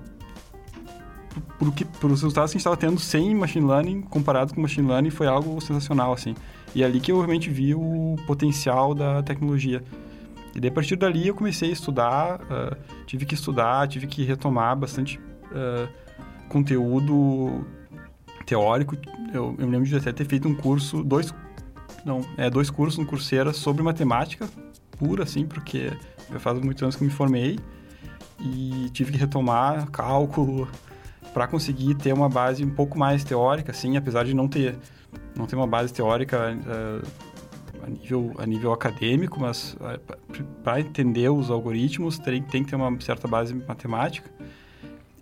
os 1.60 2.22
resultados 2.22 2.52
que 2.52 2.58
a 2.58 2.60
gente 2.60 2.62
estava 2.62 2.78
tendo 2.78 3.00
sem 3.00 3.36
machine 3.36 3.66
learning, 3.66 4.02
comparado 4.02 4.54
com 4.54 4.62
machine 4.62 4.88
learning, 4.88 5.10
foi 5.10 5.28
algo 5.28 5.60
sensacional, 5.62 6.14
assim. 6.14 6.36
E 6.74 6.84
é 6.84 6.86
ali 6.86 7.00
que 7.00 7.12
eu 7.12 7.18
realmente 7.18 7.50
vi 7.50 7.76
o 7.76 8.16
potencial 8.26 8.94
da 8.94 9.22
tecnologia. 9.24 9.84
E 10.56 10.60
daí, 10.60 10.70
a 10.70 10.74
partir 10.74 10.96
dali, 10.96 11.28
eu 11.28 11.36
comecei 11.36 11.70
a 11.70 11.74
estudar, 11.74 12.42
uh, 12.42 12.76
tive 13.06 13.26
que 13.26 13.36
estudar, 13.36 13.88
tive 13.88 14.08
que 14.08 14.24
retomar 14.24 14.76
bastante 14.76 15.20
uh, 15.52 15.88
conteúdo 16.48 17.66
teórico. 18.46 18.96
Eu, 19.34 19.56
eu 19.58 19.66
me 19.68 19.72
lembro 19.72 19.88
de 19.88 19.96
até 19.96 20.12
ter 20.12 20.26
feito 20.26 20.48
um 20.48 20.56
curso, 20.56 21.04
dois, 21.04 21.34
não, 22.04 22.22
é, 22.38 22.50
dois 22.50 22.70
cursos 22.70 22.98
no 22.98 23.06
Coursera 23.06 23.54
sobre 23.54 23.84
matemática 23.84 24.50
pura, 25.00 25.24
assim, 25.24 25.46
porque 25.46 25.92
já 26.30 26.40
faz 26.40 26.60
muitos 26.60 26.84
anos 26.84 26.96
que 26.96 27.04
eu 27.04 27.08
me 27.08 27.14
formei 27.14 27.58
e 28.40 28.90
tive 28.92 29.14
que 29.14 29.18
retomar 29.18 29.90
cálculo 29.90 30.68
para 31.34 31.48
conseguir 31.48 31.96
ter 31.96 32.14
uma 32.14 32.28
base 32.28 32.64
um 32.64 32.70
pouco 32.70 33.00
mais 33.00 33.24
teórica, 33.24 33.72
assim, 33.72 33.96
apesar 33.96 34.26
de 34.26 34.34
não 34.34 34.48
ter 34.48 34.78
não 35.36 35.48
ter 35.48 35.56
uma 35.56 35.66
base 35.66 35.92
teórica 35.92 36.54
uh, 36.54 37.08
a 37.84 37.90
nível, 37.90 38.34
a 38.38 38.46
nível 38.46 38.74
acadêmico, 38.74 39.40
mas 39.40 39.74
uh, 39.74 40.00
eh, 40.34 40.44
para 40.64 40.80
entender 40.80 41.30
os 41.30 41.50
algoritmos 41.50 42.20
tem, 42.20 42.42
tem 42.42 42.64
que 42.64 42.70
ter 42.70 42.76
uma 42.76 43.00
certa 43.02 43.28
base 43.28 43.54
matemática. 43.54 44.30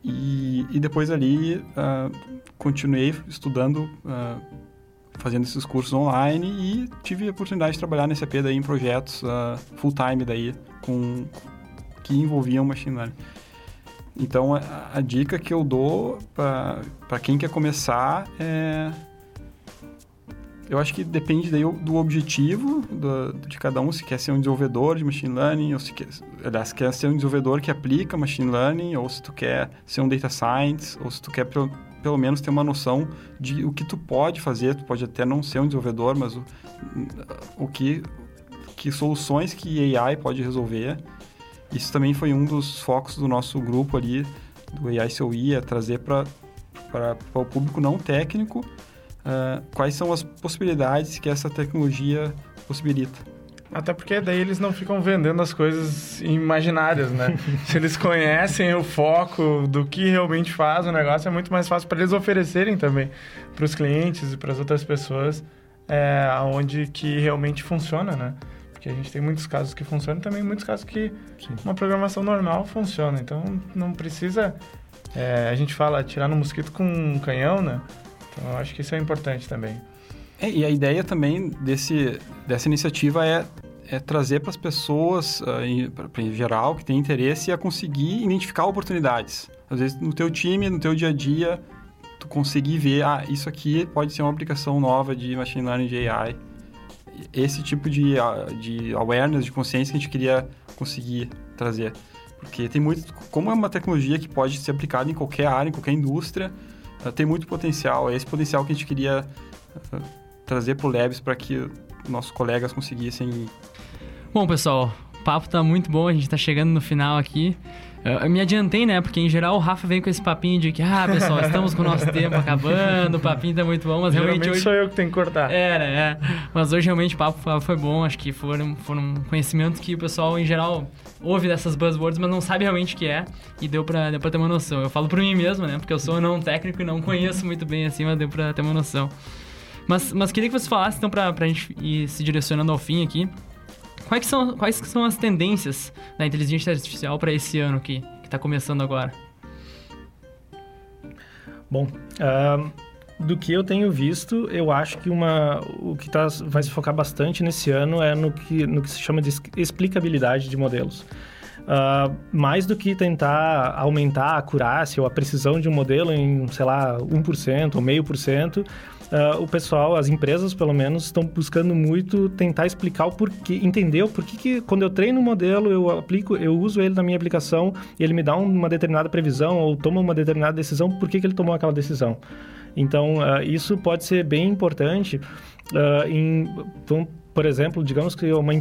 E, 0.03 0.65
e 0.71 0.79
depois 0.79 1.09
ali 1.09 1.57
uh, 1.57 2.43
continuei 2.57 3.13
estudando, 3.27 3.89
uh, 4.05 4.41
fazendo 5.19 5.43
esses 5.43 5.65
cursos 5.65 5.93
online 5.93 6.47
e 6.47 6.89
tive 7.03 7.27
a 7.27 7.31
oportunidade 7.31 7.73
de 7.73 7.79
trabalhar 7.79 8.07
nesse 8.07 8.23
AP 8.23 8.41
daí 8.43 8.55
em 8.55 8.61
projetos 8.61 9.23
full 9.77 9.91
time 9.91 10.23
daí 10.23 10.53
com 10.81 11.25
que 12.03 12.15
envolviam 12.15 12.63
machine 12.63 12.95
learning. 12.95 13.15
Então 14.15 14.53
a, 14.55 14.61
a 14.93 15.01
dica 15.01 15.39
que 15.39 15.53
eu 15.53 15.63
dou 15.63 16.19
para 16.35 17.19
quem 17.19 17.37
quer 17.37 17.49
começar 17.49 18.27
é 18.39 18.91
eu 20.69 20.77
acho 20.77 20.93
que 20.93 21.03
depende 21.03 21.49
daí 21.49 21.63
do 21.63 21.95
objetivo 21.95 22.81
do, 22.81 23.33
de 23.47 23.57
cada 23.57 23.79
um, 23.79 23.91
se 23.91 24.03
quer 24.03 24.19
ser 24.19 24.31
um 24.31 24.39
desenvolvedor 24.39 24.97
de 24.97 25.03
machine 25.03 25.33
learning, 25.33 25.73
ou 25.73 25.79
se 25.79 25.93
quer, 25.93 26.07
aliás, 26.43 26.73
quer 26.73 26.93
ser 26.93 27.07
um 27.07 27.15
desenvolvedor 27.15 27.61
que 27.61 27.71
aplica 27.71 28.17
machine 28.17 28.51
learning, 28.51 28.95
ou 28.95 29.07
se 29.07 29.21
tu 29.21 29.31
quer 29.31 29.69
ser 29.85 30.01
um 30.01 30.07
data 30.07 30.29
science, 30.29 30.97
ou 31.01 31.09
se 31.09 31.21
tu 31.21 31.31
quer 31.31 31.45
pelo, 31.45 31.71
pelo 32.03 32.17
menos 32.17 32.41
ter 32.41 32.49
uma 32.49 32.63
noção 32.63 33.07
de 33.39 33.63
o 33.63 33.71
que 33.71 33.85
tu 33.85 33.97
pode 33.97 34.41
fazer, 34.41 34.75
tu 34.75 34.83
pode 34.83 35.03
até 35.05 35.23
não 35.23 35.41
ser 35.41 35.59
um 35.59 35.67
desenvolvedor, 35.67 36.17
mas 36.17 36.35
o, 36.35 36.43
o 37.57 37.67
que, 37.67 38.03
que 38.75 38.91
soluções 38.91 39.53
que 39.53 39.95
AI 39.95 40.17
pode 40.17 40.41
resolver. 40.41 40.97
Isso 41.71 41.91
também 41.93 42.13
foi 42.13 42.33
um 42.33 42.43
dos 42.43 42.79
focos 42.79 43.17
do 43.17 43.27
nosso 43.27 43.59
grupo 43.61 43.95
ali, 43.95 44.25
do 44.73 44.89
AI 44.89 45.09
COI, 45.09 45.55
é 45.55 45.61
trazer 45.61 45.99
para 45.99 46.25
o 47.33 47.45
público 47.45 47.79
não 47.79 47.97
técnico 47.97 48.65
uh, 49.27 49.61
quais 49.75 49.93
são 49.93 50.11
as 50.13 50.23
possibilidades 50.23 51.19
que 51.19 51.29
essa 51.29 51.49
tecnologia 51.49 52.33
possibilita. 52.67 53.19
Até 53.71 53.93
porque 53.93 54.21
daí 54.21 54.39
eles 54.39 54.59
não 54.59 54.71
ficam 54.71 55.01
vendendo 55.01 55.41
as 55.41 55.53
coisas 55.53 56.21
imaginárias, 56.21 57.11
né? 57.11 57.37
Se 57.67 57.77
eles 57.77 57.97
conhecem 57.97 58.73
o 58.73 58.83
foco 58.83 59.67
do 59.67 59.85
que 59.85 60.09
realmente 60.09 60.53
faz 60.53 60.87
o 60.87 60.91
negócio, 60.91 61.27
é 61.27 61.31
muito 61.31 61.51
mais 61.51 61.67
fácil 61.67 61.89
para 61.89 61.99
eles 61.99 62.13
oferecerem 62.13 62.77
também 62.77 63.11
para 63.53 63.65
os 63.65 63.75
clientes 63.75 64.31
e 64.31 64.37
para 64.37 64.53
as 64.53 64.59
outras 64.59 64.85
pessoas 64.85 65.43
é, 65.87 66.29
onde 66.43 66.87
que 66.87 67.19
realmente 67.19 67.61
funciona, 67.61 68.15
né? 68.15 68.33
Porque 68.71 68.89
a 68.89 68.93
gente 68.93 69.11
tem 69.11 69.21
muitos 69.21 69.45
casos 69.47 69.73
que 69.73 69.83
funcionam 69.83 70.19
e 70.19 70.23
também 70.23 70.43
muitos 70.43 70.63
casos 70.63 70.85
que 70.85 71.11
Sim. 71.39 71.55
uma 71.65 71.73
programação 71.73 72.23
normal 72.23 72.65
funciona. 72.65 73.19
Então 73.19 73.43
não 73.75 73.91
precisa. 73.91 74.55
É, 75.15 75.49
a 75.49 75.55
gente 75.55 75.73
fala 75.73 76.03
tirar 76.03 76.27
no 76.27 76.35
mosquito 76.35 76.71
com 76.71 76.85
um 76.85 77.19
canhão, 77.19 77.61
né? 77.61 77.81
Então, 78.37 78.51
eu 78.51 78.57
acho 78.57 78.75
que 78.75 78.81
isso 78.81 78.93
é 78.93 78.97
importante 78.97 79.47
também. 79.47 79.79
É, 80.39 80.49
e 80.49 80.63
a 80.63 80.69
ideia 80.69 81.03
também 81.03 81.49
desse, 81.61 82.19
dessa 82.45 82.67
iniciativa 82.67 83.25
é, 83.25 83.45
é 83.89 83.99
trazer 83.99 84.39
para 84.39 84.51
as 84.51 84.57
pessoas, 84.57 85.41
uh, 85.41 85.61
em, 85.63 85.89
pra, 85.89 86.07
em 86.21 86.31
geral, 86.31 86.75
que 86.75 86.85
têm 86.85 86.97
interesse, 86.97 87.51
a 87.51 87.57
conseguir 87.57 88.23
identificar 88.23 88.65
oportunidades. 88.65 89.49
Às 89.69 89.79
vezes, 89.79 89.99
no 89.99 90.13
teu 90.13 90.29
time, 90.29 90.69
no 90.69 90.79
teu 90.79 90.93
dia 90.93 91.09
a 91.09 91.13
dia, 91.13 91.59
tu 92.19 92.27
conseguir 92.27 92.77
ver, 92.77 93.03
ah, 93.03 93.25
isso 93.27 93.49
aqui 93.49 93.85
pode 93.87 94.13
ser 94.13 94.21
uma 94.21 94.31
aplicação 94.31 94.79
nova 94.79 95.15
de 95.15 95.35
Machine 95.35 95.65
Learning, 95.65 95.87
de 95.87 96.07
AI. 96.07 96.35
Esse 97.33 97.63
tipo 97.63 97.89
de, 97.89 98.15
de 98.61 98.93
awareness, 98.93 99.43
de 99.43 99.51
consciência 99.51 99.91
que 99.91 99.97
a 99.97 100.01
gente 100.01 100.09
queria 100.09 100.47
conseguir 100.75 101.29
trazer. 101.57 101.93
Porque 102.39 102.69
tem 102.69 102.79
muito... 102.79 103.11
Como 103.31 103.49
é 103.49 103.53
uma 103.53 103.69
tecnologia 103.69 104.19
que 104.19 104.29
pode 104.29 104.59
ser 104.59 104.69
aplicada 104.69 105.09
em 105.09 105.15
qualquer 105.15 105.47
área, 105.47 105.69
em 105.69 105.71
qualquer 105.71 105.91
indústria, 105.91 106.51
tem 107.15 107.25
muito 107.25 107.47
potencial. 107.47 108.09
É 108.09 108.15
esse 108.15 108.25
potencial 108.25 108.65
que 108.65 108.71
a 108.71 108.75
gente 108.75 108.85
queria 108.85 109.25
uh, 109.93 110.01
trazer 110.45 110.75
para 110.75 110.87
o 110.87 110.91
Labs 110.91 111.19
para 111.19 111.35
que 111.35 111.69
nossos 112.07 112.31
colegas 112.31 112.71
conseguissem... 112.71 113.47
Bom, 114.33 114.45
pessoal, 114.45 114.93
o 115.19 115.23
papo 115.23 115.45
está 115.45 115.63
muito 115.63 115.89
bom. 115.89 116.07
A 116.07 116.13
gente 116.13 116.23
está 116.23 116.37
chegando 116.37 116.69
no 116.71 116.81
final 116.81 117.17
aqui. 117.17 117.57
Eu 118.03 118.29
me 118.29 118.39
adiantei, 118.39 118.85
né? 118.85 119.01
Porque 119.01 119.19
em 119.19 119.27
geral 119.27 119.55
o 119.55 119.59
Rafa 119.59 119.85
vem 119.85 120.01
com 120.01 120.09
esse 120.09 120.21
papinho 120.21 120.61
de 120.61 120.71
que, 120.71 120.81
ah, 120.81 121.07
pessoal, 121.11 121.41
estamos 121.41 121.73
com 121.73 121.81
o 121.81 121.85
nosso 121.85 122.05
tempo 122.11 122.35
acabando, 122.35 123.15
o 123.15 123.19
papinho 123.19 123.55
tá 123.55 123.65
muito 123.65 123.85
bom, 123.87 124.01
mas 124.01 124.13
Geralmente 124.13 124.43
realmente 124.43 124.49
hoje. 124.51 124.61
sou 124.61 124.73
eu 124.73 124.87
que 124.89 124.95
tenho 124.95 125.09
que 125.09 125.13
cortar. 125.13 125.51
É, 125.51 125.79
né? 125.79 125.95
É. 125.95 126.17
Mas 126.53 126.71
hoje 126.71 126.85
realmente 126.85 127.15
o 127.15 127.17
papo 127.17 127.59
foi 127.59 127.75
bom, 127.75 128.05
acho 128.05 128.17
que 128.17 128.31
foram, 128.31 128.75
foram 128.77 129.15
conhecimentos 129.29 129.81
que 129.81 129.93
o 129.95 129.97
pessoal 129.97 130.39
em 130.39 130.45
geral 130.45 130.89
ouve 131.21 131.47
dessas 131.47 131.75
buzzwords, 131.75 132.17
mas 132.17 132.29
não 132.29 132.39
sabe 132.39 132.63
realmente 132.63 132.95
o 132.95 132.97
que 132.97 133.07
é, 133.07 133.25
e 133.61 133.67
deu 133.67 133.83
pra, 133.83 134.09
deu 134.09 134.19
pra 134.19 134.29
ter 134.31 134.37
uma 134.37 134.47
noção. 134.47 134.81
Eu 134.81 134.89
falo 134.89 135.07
por 135.07 135.19
mim 135.19 135.35
mesmo, 135.35 135.67
né? 135.67 135.77
Porque 135.77 135.91
eu 135.91 135.99
sou 135.99 136.21
não 136.21 136.39
técnico 136.39 136.81
e 136.81 136.85
não 136.85 137.01
conheço 137.01 137.45
muito 137.45 137.65
bem 137.65 137.85
assim, 137.85 138.05
mas 138.05 138.17
deu 138.17 138.29
pra 138.29 138.53
ter 138.53 138.61
uma 138.61 138.73
noção. 138.73 139.09
Mas, 139.87 140.11
mas 140.11 140.31
queria 140.31 140.49
que 140.49 140.57
você 140.59 140.67
falasse, 140.67 140.97
então, 140.97 141.09
pra, 141.09 141.31
pra 141.31 141.47
gente 141.47 141.75
ir 141.81 142.07
se 142.09 142.23
direcionando 142.23 142.71
ao 142.71 142.77
fim 142.77 143.03
aqui, 143.03 143.27
Quais 144.07 144.25
são, 144.25 144.55
quais 144.55 144.75
são 144.75 145.03
as 145.03 145.17
tendências 145.17 145.91
da 146.17 146.25
inteligência 146.25 146.71
artificial 146.71 147.19
para 147.19 147.31
esse 147.31 147.59
ano 147.59 147.79
que 147.79 148.01
está 148.23 148.39
começando 148.39 148.81
agora? 148.81 149.11
Bom, 151.69 151.85
uh, 151.85 152.71
do 153.19 153.35
que 153.35 153.51
eu 153.51 153.63
tenho 153.63 153.91
visto, 153.91 154.47
eu 154.49 154.71
acho 154.71 154.97
que 154.99 155.09
uma, 155.09 155.59
o 155.79 155.95
que 155.97 156.09
tá, 156.09 156.27
vai 156.45 156.63
se 156.63 156.69
focar 156.69 156.93
bastante 156.93 157.43
nesse 157.43 157.69
ano 157.69 158.01
é 158.01 158.15
no 158.15 158.31
que, 158.31 158.65
no 158.65 158.81
que 158.81 158.89
se 158.89 158.99
chama 158.99 159.21
de 159.21 159.29
explicabilidade 159.57 160.47
de 160.47 160.55
modelos. 160.55 161.01
Uh, 161.67 162.15
mais 162.31 162.65
do 162.65 162.77
que 162.77 162.95
tentar 162.95 163.73
aumentar 163.77 164.27
a 164.27 164.37
acurácia 164.37 165.01
ou 165.01 165.07
a 165.07 165.09
precisão 165.09 165.59
de 165.59 165.67
um 165.67 165.73
modelo 165.73 166.13
em, 166.13 166.47
sei 166.47 166.63
lá, 166.63 166.97
1% 166.97 167.75
ou 167.75 167.81
meio 167.81 168.05
por 168.05 168.15
cento, 168.15 168.63
uh, 169.11 169.41
o 169.41 169.47
pessoal, 169.47 169.95
as 169.95 170.07
empresas 170.07 170.53
pelo 170.53 170.73
menos, 170.73 171.05
estão 171.05 171.23
buscando 171.23 171.73
muito 171.75 172.29
tentar 172.29 172.65
explicar 172.65 173.05
o 173.05 173.11
porquê, 173.11 173.59
entender 173.63 174.03
o 174.03 174.07
porquê 174.07 174.37
que 174.37 174.61
quando 174.61 174.83
eu 174.83 174.89
treino 174.89 175.19
um 175.19 175.23
modelo, 175.23 175.71
eu 175.71 175.89
aplico, 175.89 176.35
eu 176.35 176.57
uso 176.57 176.81
ele 176.81 176.95
na 176.95 177.03
minha 177.03 177.17
aplicação 177.17 177.73
e 177.99 178.03
ele 178.03 178.13
me 178.13 178.23
dá 178.23 178.35
uma 178.35 178.69
determinada 178.69 179.09
previsão 179.09 179.57
ou 179.57 179.75
toma 179.75 180.01
uma 180.01 180.13
determinada 180.13 180.53
decisão, 180.53 180.89
por 180.99 181.09
que, 181.09 181.19
que 181.19 181.27
ele 181.27 181.33
tomou 181.33 181.53
aquela 181.53 181.73
decisão. 181.73 182.17
Então, 182.75 183.15
uh, 183.17 183.41
isso 183.41 183.77
pode 183.77 184.03
ser 184.03 184.23
bem 184.23 184.47
importante 184.47 185.19
uh, 185.73 186.07
em, 186.07 186.45
por 187.37 187.45
exemplo, 187.45 187.83
digamos 187.83 188.15
que 188.15 188.33
uma, 188.33 188.51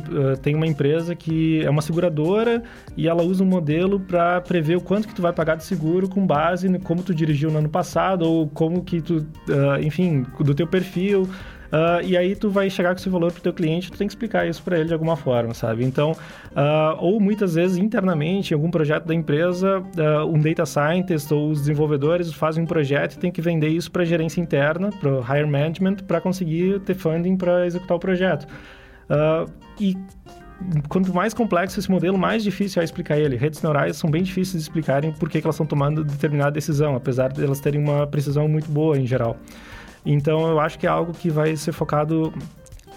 tem 0.43 0.55
uma 0.55 0.67
empresa 0.67 1.15
que 1.15 1.65
é 1.65 1.71
uma 1.71 1.81
seguradora 1.81 2.63
e 2.95 3.09
ela 3.09 3.23
usa 3.23 3.43
um 3.43 3.47
modelo 3.47 3.99
para 3.99 4.39
prever 4.43 4.77
o 4.77 4.83
quanto 4.83 5.09
que 5.09 5.15
tu 5.15 5.23
vai 5.23 5.33
pagar 5.33 5.55
de 5.57 5.65
seguro 5.65 6.11
com 6.11 6.27
base 6.27 6.69
em 6.69 6.79
como 6.79 7.03
tu 7.03 7.15
dirigiu 7.15 7.51
no 7.51 7.57
ano 7.57 7.71
passado 7.71 8.31
ou 8.31 8.47
como 8.47 8.85
que 8.85 9.01
tu, 9.01 9.17
uh, 9.49 9.81
enfim, 9.83 10.27
do 10.41 10.55
teu 10.55 10.67
perfil. 10.67 11.27
Uh, 11.77 12.03
e 12.03 12.17
aí 12.17 12.35
tu 12.35 12.49
vai 12.49 12.71
chegar 12.71 12.95
com 12.95 13.01
esse 13.01 13.09
valor 13.11 13.31
para 13.31 13.41
o 13.41 13.43
teu 13.43 13.53
cliente, 13.53 13.91
tu 13.91 13.99
tem 13.99 14.07
que 14.07 14.13
explicar 14.13 14.49
isso 14.49 14.63
para 14.63 14.79
ele 14.79 14.87
de 14.87 14.95
alguma 14.95 15.15
forma, 15.15 15.53
sabe? 15.53 15.85
Então, 15.85 16.13
uh, 16.13 16.97
ou 16.99 17.21
muitas 17.21 17.55
vezes 17.55 17.77
internamente, 17.77 18.53
em 18.53 18.55
algum 18.55 18.71
projeto 18.71 19.05
da 19.05 19.15
empresa, 19.15 19.81
uh, 19.81 20.27
um 20.27 20.41
data 20.41 20.65
scientist 20.65 21.31
ou 21.31 21.51
os 21.51 21.61
desenvolvedores 21.61 22.33
fazem 22.33 22.65
um 22.65 22.67
projeto 22.67 23.15
e 23.15 23.19
tem 23.19 23.31
que 23.31 23.43
vender 23.43 23.69
isso 23.69 23.91
para 23.91 24.07
gerência 24.07 24.41
interna, 24.41 24.89
para 24.91 25.21
higher 25.21 25.47
management, 25.47 25.97
para 26.07 26.19
conseguir 26.19 26.81
ter 26.81 26.95
funding 26.95 27.37
para 27.37 27.67
executar 27.67 27.97
o 27.99 28.01
projeto. 28.01 28.47
e 29.79 29.95
quanto 30.89 31.13
mais 31.13 31.35
complexo 31.35 31.79
esse 31.79 31.91
modelo, 31.91 32.17
mais 32.17 32.43
difícil 32.43 32.81
é 32.81 32.85
explicar 32.85 33.19
ele. 33.19 33.37
Redes 33.37 33.61
neurais 33.61 33.99
são 33.99 34.11
bem 34.11 34.23
difíceis 34.23 34.63
de 34.63 34.69
explicarem 34.69 35.13
por 35.13 35.29
que, 35.29 35.41
que 35.41 35.47
elas 35.47 35.57
estão 35.57 35.67
tomando 35.67 36.03
determinada 36.03 36.53
decisão, 36.53 36.97
apesar 36.97 37.31
de 37.31 37.45
elas 37.45 37.61
terem 37.61 37.81
uma 37.81 38.07
precisão 38.07 38.49
muito 38.49 38.71
boa 38.71 38.99
em 38.99 39.07
geral. 39.07 39.37
Então, 40.07 40.49
eu 40.49 40.61
acho 40.61 40.79
que 40.79 40.87
é 40.87 40.89
algo 40.89 41.13
que 41.13 41.29
vai 41.29 41.57
ser 41.57 41.73
focado 41.73 42.33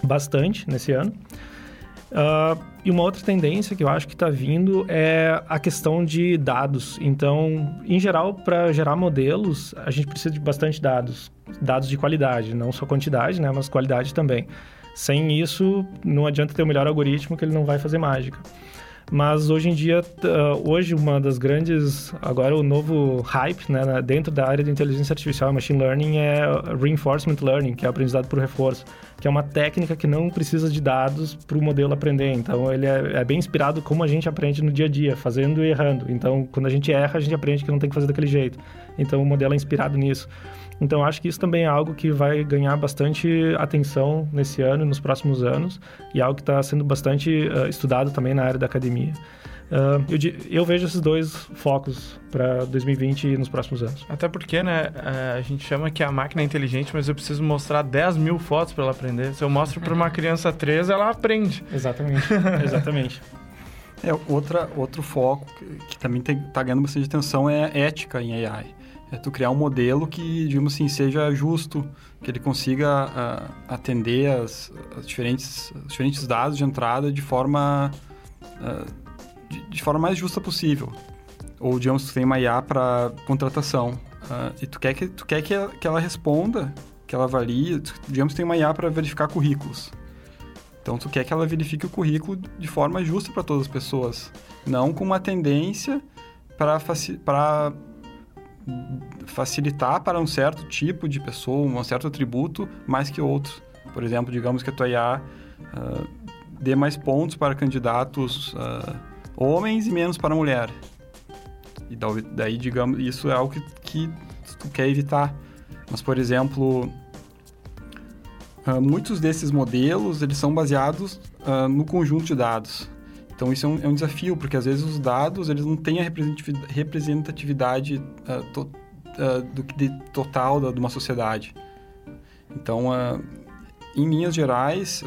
bastante 0.02 0.68
nesse 0.70 0.92
ano. 0.92 1.12
Uh, 2.10 2.58
e 2.84 2.90
uma 2.90 3.02
outra 3.02 3.22
tendência 3.22 3.76
que 3.76 3.84
eu 3.84 3.88
acho 3.88 4.06
que 4.06 4.14
está 4.14 4.28
vindo 4.30 4.84
é 4.88 5.42
a 5.48 5.58
questão 5.58 6.04
de 6.04 6.36
dados. 6.38 6.98
Então, 7.00 7.78
em 7.84 8.00
geral, 8.00 8.34
para 8.34 8.72
gerar 8.72 8.96
modelos, 8.96 9.74
a 9.84 9.90
gente 9.90 10.06
precisa 10.06 10.32
de 10.32 10.40
bastante 10.40 10.80
dados. 10.80 11.30
Dados 11.60 11.88
de 11.88 11.96
qualidade, 11.96 12.54
não 12.54 12.72
só 12.72 12.86
quantidade, 12.86 13.40
né, 13.40 13.50
mas 13.52 13.68
qualidade 13.68 14.14
também. 14.14 14.46
Sem 14.94 15.40
isso, 15.40 15.84
não 16.04 16.26
adianta 16.26 16.54
ter 16.54 16.62
o 16.62 16.66
melhor 16.66 16.86
algoritmo 16.86 17.36
que 17.36 17.44
ele 17.44 17.54
não 17.54 17.64
vai 17.64 17.78
fazer 17.78 17.98
mágica. 17.98 18.38
Mas 19.10 19.50
hoje 19.50 19.68
em 19.68 19.74
dia, 19.74 20.02
hoje 20.64 20.94
uma 20.94 21.20
das 21.20 21.36
grandes, 21.36 22.14
agora 22.22 22.54
o 22.54 22.62
novo 22.62 23.20
hype 23.22 23.70
né, 23.70 24.00
dentro 24.00 24.30
da 24.30 24.46
área 24.46 24.62
de 24.62 24.70
inteligência 24.70 25.12
artificial 25.12 25.52
machine 25.52 25.80
learning 25.80 26.18
é 26.18 26.42
reinforcement 26.80 27.36
learning, 27.42 27.74
que 27.74 27.84
é 27.84 27.88
aprendizado 27.88 28.28
por 28.28 28.38
reforço, 28.38 28.84
que 29.20 29.28
é 29.28 29.30
uma 29.30 29.42
técnica 29.42 29.94
que 29.94 30.06
não 30.06 30.30
precisa 30.30 30.70
de 30.70 30.80
dados 30.80 31.34
para 31.34 31.58
o 31.58 31.62
modelo 31.62 31.92
aprender. 31.92 32.32
Então 32.32 32.72
ele 32.72 32.86
é, 32.86 33.12
é, 33.16 33.24
bem 33.24 33.38
inspirado 33.38 33.82
como 33.82 34.02
a 34.02 34.06
gente 34.06 34.28
aprende 34.28 34.62
no 34.62 34.72
dia 34.72 34.86
a 34.86 34.88
dia, 34.88 35.16
fazendo 35.16 35.62
e 35.64 35.68
errando. 35.68 36.06
Então 36.08 36.48
quando 36.50 36.66
a 36.66 36.70
gente 36.70 36.90
erra, 36.92 37.18
a 37.18 37.20
gente 37.20 37.34
aprende 37.34 37.64
que 37.64 37.70
não 37.70 37.78
tem 37.78 37.88
que 37.88 37.94
fazer 37.94 38.06
daquele 38.06 38.26
jeito. 38.26 38.58
Então 38.98 39.22
o 39.22 39.26
modelo 39.26 39.52
é 39.52 39.56
inspirado 39.56 39.96
nisso. 39.98 40.28
Então, 40.80 41.04
acho 41.04 41.20
que 41.20 41.28
isso 41.28 41.38
também 41.38 41.64
é 41.64 41.66
algo 41.66 41.94
que 41.94 42.10
vai 42.10 42.42
ganhar 42.42 42.74
bastante 42.74 43.54
atenção 43.58 44.26
nesse 44.32 44.62
ano 44.62 44.82
e 44.82 44.86
nos 44.86 44.98
próximos 44.98 45.44
anos, 45.44 45.78
e 46.14 46.20
é 46.20 46.22
algo 46.22 46.36
que 46.36 46.42
está 46.42 46.62
sendo 46.62 46.82
bastante 46.82 47.48
uh, 47.48 47.68
estudado 47.68 48.10
também 48.10 48.32
na 48.32 48.44
área 48.44 48.58
da 48.58 48.64
academia. 48.64 49.12
Uh, 49.70 50.04
eu, 50.08 50.18
eu, 50.50 50.64
vejo 50.64 50.86
esses 50.86 51.00
dois 51.00 51.32
focos 51.54 52.18
para 52.30 52.64
2020 52.64 53.28
e 53.28 53.38
nos 53.38 53.48
próximos 53.48 53.82
anos. 53.82 54.04
Até 54.08 54.28
porque, 54.28 54.62
né, 54.62 54.90
eh, 54.94 55.36
a 55.38 55.40
gente 55.42 55.64
chama 55.64 55.90
que 55.90 56.02
a 56.02 56.10
máquina 56.10 56.42
é 56.42 56.44
inteligente, 56.44 56.90
mas 56.92 57.08
eu 57.08 57.14
preciso 57.14 57.42
mostrar 57.42 57.82
10 57.82 58.16
mil 58.16 58.38
fotos 58.38 58.72
para 58.72 58.84
ela 58.84 58.92
aprender. 58.92 59.32
Se 59.34 59.44
eu 59.44 59.50
mostro 59.50 59.80
para 59.80 59.94
uma 59.94 60.10
criança 60.10 60.52
3, 60.52 60.90
ela 60.90 61.10
aprende. 61.10 61.64
Exatamente, 61.72 62.26
exatamente. 62.64 63.22
É, 64.02 64.12
outra, 64.28 64.68
outro 64.76 65.02
foco 65.02 65.46
que, 65.58 65.64
que 65.90 65.98
também 65.98 66.20
está 66.20 66.62
ganhando 66.62 66.82
bastante 66.82 67.06
atenção 67.06 67.48
é 67.48 67.70
ética 67.78 68.20
em 68.20 68.44
AI 68.44 68.74
é 69.12 69.16
tu 69.16 69.30
criar 69.30 69.50
um 69.50 69.56
modelo 69.56 70.06
que, 70.06 70.46
digamos 70.46 70.74
assim, 70.74 70.88
seja 70.88 71.30
justo, 71.32 71.86
que 72.22 72.30
ele 72.30 72.38
consiga 72.38 73.06
uh, 73.06 73.54
atender 73.68 74.30
as, 74.30 74.72
as, 74.96 75.06
diferentes, 75.06 75.72
os 75.84 75.88
diferentes 75.88 76.26
dados 76.26 76.56
de 76.56 76.64
entrada 76.64 77.10
de 77.10 77.20
forma, 77.20 77.90
uh, 78.60 78.86
de, 79.68 79.82
forma 79.82 80.00
mais 80.00 80.16
justa 80.16 80.40
possível. 80.40 80.92
Ou, 81.58 81.78
digamos, 81.78 82.06
tu 82.06 82.14
tem 82.14 82.24
uma 82.24 82.38
IA 82.38 82.62
para 82.62 83.12
contratação 83.26 83.90
uh, 83.90 84.54
e 84.62 84.66
tu 84.66 84.80
quer, 84.80 84.94
que, 84.94 85.08
tu 85.08 85.26
quer 85.26 85.42
que, 85.42 85.52
ela, 85.52 85.68
que 85.68 85.86
ela 85.86 86.00
responda, 86.00 86.72
que 87.06 87.14
ela 87.14 87.24
avalie, 87.24 87.82
digamos, 88.08 88.32
tem 88.34 88.44
uma 88.44 88.56
IA 88.56 88.72
para 88.72 88.88
verificar 88.88 89.28
currículos. 89.28 89.90
Então, 90.80 90.96
tu 90.96 91.08
quer 91.08 91.24
que 91.24 91.32
ela 91.32 91.46
verifique 91.46 91.84
o 91.84 91.88
currículo 91.88 92.36
de 92.36 92.68
forma 92.68 93.04
justa 93.04 93.30
para 93.32 93.42
todas 93.42 93.62
as 93.62 93.68
pessoas, 93.68 94.32
não 94.66 94.92
com 94.92 95.04
uma 95.04 95.20
tendência 95.20 96.00
para 96.56 96.78
facilitar 99.26 100.02
para 100.02 100.18
um 100.20 100.26
certo 100.26 100.64
tipo 100.68 101.08
de 101.08 101.20
pessoa, 101.20 101.66
um 101.66 101.84
certo 101.84 102.06
atributo, 102.06 102.68
mais 102.86 103.10
que 103.10 103.20
outros. 103.20 103.62
Por 103.92 104.04
exemplo, 104.04 104.32
digamos 104.32 104.62
que 104.62 104.70
a 104.70 104.72
tua 104.72 104.88
IA 104.88 105.20
uh, 105.60 106.06
dê 106.60 106.74
mais 106.74 106.96
pontos 106.96 107.36
para 107.36 107.54
candidatos 107.54 108.54
uh, 108.54 109.09
homens 109.40 109.86
e 109.86 109.90
menos 109.90 110.18
para 110.18 110.34
mulher. 110.34 110.70
E 111.88 111.96
daí, 111.96 112.56
digamos, 112.56 113.00
isso 113.00 113.28
é 113.30 113.32
algo 113.32 113.52
que, 113.52 113.60
que 113.82 114.10
tu 114.58 114.68
quer 114.68 114.88
evitar. 114.88 115.34
Mas, 115.90 116.00
por 116.00 116.18
exemplo, 116.18 116.84
uh, 118.66 118.80
muitos 118.80 119.18
desses 119.18 119.50
modelos, 119.50 120.22
eles 120.22 120.36
são 120.36 120.54
baseados 120.54 121.18
no 121.70 121.86
conjunto 121.86 122.26
de 122.26 122.34
dados. 122.34 122.88
Então 123.34 123.50
isso 123.50 123.64
é 123.64 123.68
um, 123.70 123.80
é 123.82 123.88
um, 123.88 123.94
desafio, 123.94 124.36
porque 124.36 124.58
às 124.58 124.66
vezes 124.66 124.84
os 124.84 124.98
dados 124.98 125.48
eles 125.48 125.64
não 125.64 125.74
têm 125.74 126.00
a 126.00 126.12
representatividade 126.68 127.96
uh, 127.96 128.52
do 128.52 128.70
de, 129.74 129.88
total 130.12 130.60
da, 130.60 130.70
de 130.70 130.78
uma 130.78 130.90
sociedade. 130.90 131.54
Então, 132.54 132.90
em 133.96 134.08
linhas 134.08 134.34
gerais, 134.34 135.02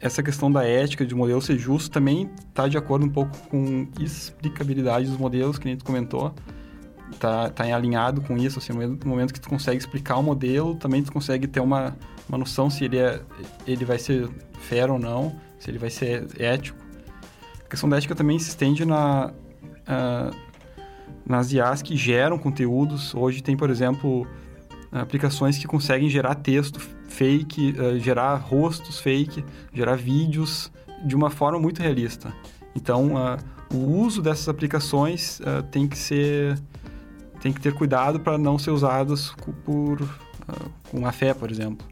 essa 0.00 0.22
questão 0.22 0.50
da 0.50 0.64
ética 0.64 1.04
de 1.04 1.14
modelo 1.14 1.42
ser 1.42 1.58
justo 1.58 1.90
também 1.90 2.30
está 2.48 2.66
de 2.66 2.78
acordo 2.78 3.04
um 3.04 3.08
pouco 3.08 3.36
com 3.48 3.86
explicabilidade 4.00 5.06
dos 5.06 5.18
modelos 5.18 5.58
que 5.58 5.68
a 5.68 5.70
gente 5.70 5.84
comentou. 5.84 6.34
tá, 7.18 7.50
tá 7.50 7.64
alinhado 7.64 8.22
com 8.22 8.38
isso, 8.38 8.58
assim, 8.58 8.72
no 8.72 8.98
momento 9.04 9.34
que 9.34 9.40
tu 9.40 9.48
consegue 9.48 9.78
explicar 9.78 10.16
o 10.16 10.22
modelo, 10.22 10.74
também 10.74 11.02
tu 11.02 11.12
consegue 11.12 11.46
ter 11.46 11.60
uma, 11.60 11.94
uma 12.28 12.38
noção 12.38 12.70
se 12.70 12.84
ele, 12.84 12.96
é, 12.96 13.20
ele 13.66 13.84
vai 13.84 13.98
ser 13.98 14.28
fair 14.60 14.90
ou 14.90 14.98
não, 14.98 15.36
se 15.58 15.70
ele 15.70 15.78
vai 15.78 15.90
ser 15.90 16.26
ético. 16.38 16.78
A 17.64 17.68
questão 17.68 17.88
da 17.88 17.98
ética 17.98 18.14
também 18.14 18.38
se 18.38 18.48
estende 18.48 18.86
na, 18.86 19.26
uh, 19.30 20.34
nas 21.26 21.52
IAs 21.52 21.82
que 21.82 21.94
geram 21.94 22.38
conteúdos. 22.38 23.14
Hoje 23.14 23.42
tem, 23.42 23.56
por 23.56 23.68
exemplo, 23.68 24.26
aplicações 24.90 25.58
que 25.58 25.66
conseguem 25.66 26.08
gerar 26.08 26.36
texto 26.36 26.80
fake, 27.20 27.74
uh, 27.78 27.98
gerar 27.98 28.36
rostos 28.36 28.98
fake, 28.98 29.44
gerar 29.74 29.94
vídeos 29.94 30.72
de 31.04 31.14
uma 31.14 31.28
forma 31.28 31.58
muito 31.58 31.82
realista. 31.82 32.32
Então, 32.74 33.14
uh, 33.14 33.36
o 33.74 34.00
uso 34.00 34.22
dessas 34.22 34.48
aplicações 34.48 35.38
uh, 35.40 35.62
tem 35.70 35.86
que 35.86 35.98
ser 35.98 36.58
tem 37.42 37.52
que 37.52 37.60
ter 37.60 37.74
cuidado 37.74 38.20
para 38.20 38.36
não 38.36 38.58
ser 38.58 38.70
usadas 38.70 39.34
por 39.64 39.98
com 40.90 41.06
a 41.06 41.12
fé, 41.12 41.32
por 41.32 41.50
exemplo. 41.50 41.86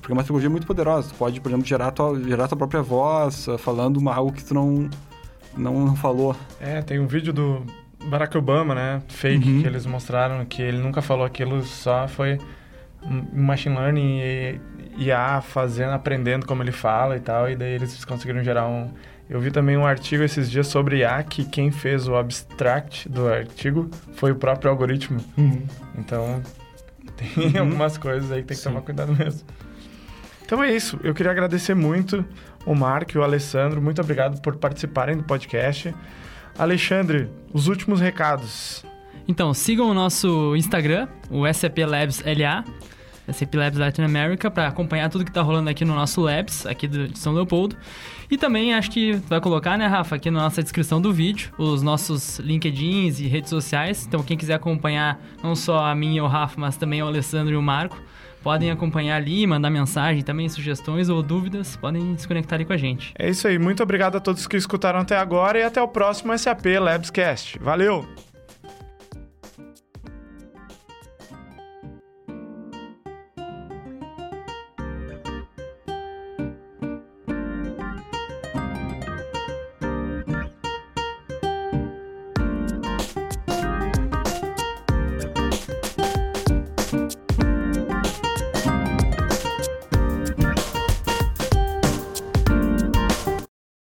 Porque 0.00 0.12
é 0.12 0.14
uma 0.14 0.22
tecnologia 0.22 0.48
muito 0.48 0.66
poderosa. 0.66 1.08
Tu 1.08 1.14
pode, 1.14 1.40
por 1.40 1.48
exemplo, 1.50 1.66
gerar 1.66 1.90
tua, 1.90 2.18
gerar 2.22 2.48
tua 2.48 2.56
própria 2.56 2.80
voz 2.80 3.46
falando 3.58 3.98
uma, 3.98 4.14
algo 4.14 4.32
que 4.32 4.42
tu 4.42 4.54
não, 4.54 4.88
não, 5.56 5.86
não 5.86 5.96
falou. 5.96 6.34
É, 6.58 6.80
tem 6.80 6.98
um 7.00 7.06
vídeo 7.06 7.34
do 7.34 7.66
Barack 8.06 8.38
Obama, 8.38 8.74
né? 8.74 9.02
Fake, 9.08 9.46
uhum. 9.46 9.60
que 9.60 9.66
eles 9.66 9.84
mostraram 9.84 10.42
que 10.46 10.62
ele 10.62 10.78
nunca 10.78 11.02
falou 11.02 11.26
aquilo, 11.26 11.62
só 11.62 12.08
foi 12.08 12.38
machine 13.32 13.76
learning 13.76 14.20
e 14.20 14.60
IA 14.96 15.40
fazendo, 15.40 15.92
aprendendo 15.92 16.46
como 16.46 16.62
ele 16.62 16.72
fala 16.72 17.16
e 17.16 17.20
tal, 17.20 17.50
e 17.50 17.56
daí 17.56 17.72
eles 17.72 18.04
conseguiram 18.04 18.42
gerar 18.42 18.66
um... 18.68 18.90
Eu 19.28 19.40
vi 19.40 19.50
também 19.50 19.76
um 19.76 19.86
artigo 19.86 20.22
esses 20.22 20.50
dias 20.50 20.66
sobre 20.66 20.98
IA, 20.98 21.22
que 21.22 21.44
quem 21.44 21.70
fez 21.70 22.06
o 22.06 22.16
abstract 22.16 23.08
do 23.08 23.28
artigo 23.28 23.90
foi 24.14 24.32
o 24.32 24.36
próprio 24.36 24.70
algoritmo. 24.70 25.20
Uhum. 25.38 25.62
Então, 25.96 26.42
tem 27.16 27.46
uhum. 27.54 27.60
algumas 27.60 27.96
coisas 27.96 28.30
aí 28.30 28.42
que 28.42 28.48
tem 28.48 28.56
que 28.56 28.62
Sim. 28.62 28.70
tomar 28.70 28.82
cuidado 28.82 29.14
mesmo. 29.14 29.46
Então 30.44 30.62
é 30.62 30.70
isso. 30.70 31.00
Eu 31.02 31.14
queria 31.14 31.32
agradecer 31.32 31.74
muito 31.74 32.22
o 32.66 32.74
Marco 32.74 33.16
e 33.16 33.18
o 33.18 33.22
Alessandro. 33.22 33.80
Muito 33.80 34.02
obrigado 34.02 34.40
por 34.42 34.56
participarem 34.56 35.16
do 35.16 35.24
podcast. 35.24 35.94
Alexandre, 36.58 37.30
os 37.54 37.68
últimos 37.68 38.00
recados. 38.00 38.84
Então, 39.26 39.54
sigam 39.54 39.88
o 39.88 39.94
nosso 39.94 40.54
Instagram, 40.56 41.08
o 41.30 41.50
SAP 41.52 41.78
Labs 41.78 42.22
LA, 42.24 42.64
SAP 43.32 43.54
Labs 43.54 43.78
Latin 43.78 44.02
America, 44.02 44.50
para 44.50 44.66
acompanhar 44.66 45.08
tudo 45.08 45.24
que 45.24 45.30
está 45.30 45.42
rolando 45.42 45.70
aqui 45.70 45.84
no 45.84 45.94
nosso 45.94 46.20
Labs, 46.20 46.66
aqui 46.66 46.88
de 46.88 47.16
São 47.18 47.32
Leopoldo. 47.32 47.76
E 48.30 48.36
também 48.36 48.74
acho 48.74 48.90
que 48.90 49.12
vai 49.28 49.40
colocar, 49.40 49.76
né, 49.76 49.86
Rafa, 49.86 50.16
aqui 50.16 50.30
na 50.30 50.40
nossa 50.40 50.62
descrição 50.62 51.00
do 51.00 51.12
vídeo, 51.12 51.52
os 51.58 51.82
nossos 51.82 52.38
LinkedIns 52.38 53.20
e 53.20 53.26
redes 53.28 53.50
sociais. 53.50 54.06
Então, 54.06 54.22
quem 54.22 54.36
quiser 54.36 54.54
acompanhar 54.54 55.20
não 55.42 55.54
só 55.54 55.84
a 55.84 55.94
mim 55.94 56.16
e 56.16 56.20
o 56.20 56.26
Rafa, 56.26 56.60
mas 56.60 56.76
também 56.76 57.02
o 57.02 57.06
Alessandro 57.06 57.52
e 57.52 57.56
o 57.56 57.62
Marco, 57.62 58.00
podem 58.42 58.70
acompanhar 58.70 59.16
ali, 59.16 59.46
mandar 59.46 59.70
mensagem, 59.70 60.22
também 60.22 60.48
sugestões 60.48 61.08
ou 61.08 61.22
dúvidas, 61.22 61.76
podem 61.76 62.16
se 62.18 62.26
conectar 62.26 62.56
aí 62.56 62.64
com 62.64 62.72
a 62.72 62.76
gente. 62.76 63.14
É 63.16 63.30
isso 63.30 63.46
aí, 63.46 63.58
muito 63.58 63.82
obrigado 63.82 64.16
a 64.16 64.20
todos 64.20 64.46
que 64.46 64.56
escutaram 64.56 64.98
até 64.98 65.16
agora 65.16 65.58
e 65.58 65.62
até 65.62 65.80
o 65.80 65.86
próximo 65.86 66.36
SAP 66.36 66.66
Labscast. 66.80 67.58
Valeu! 67.60 68.31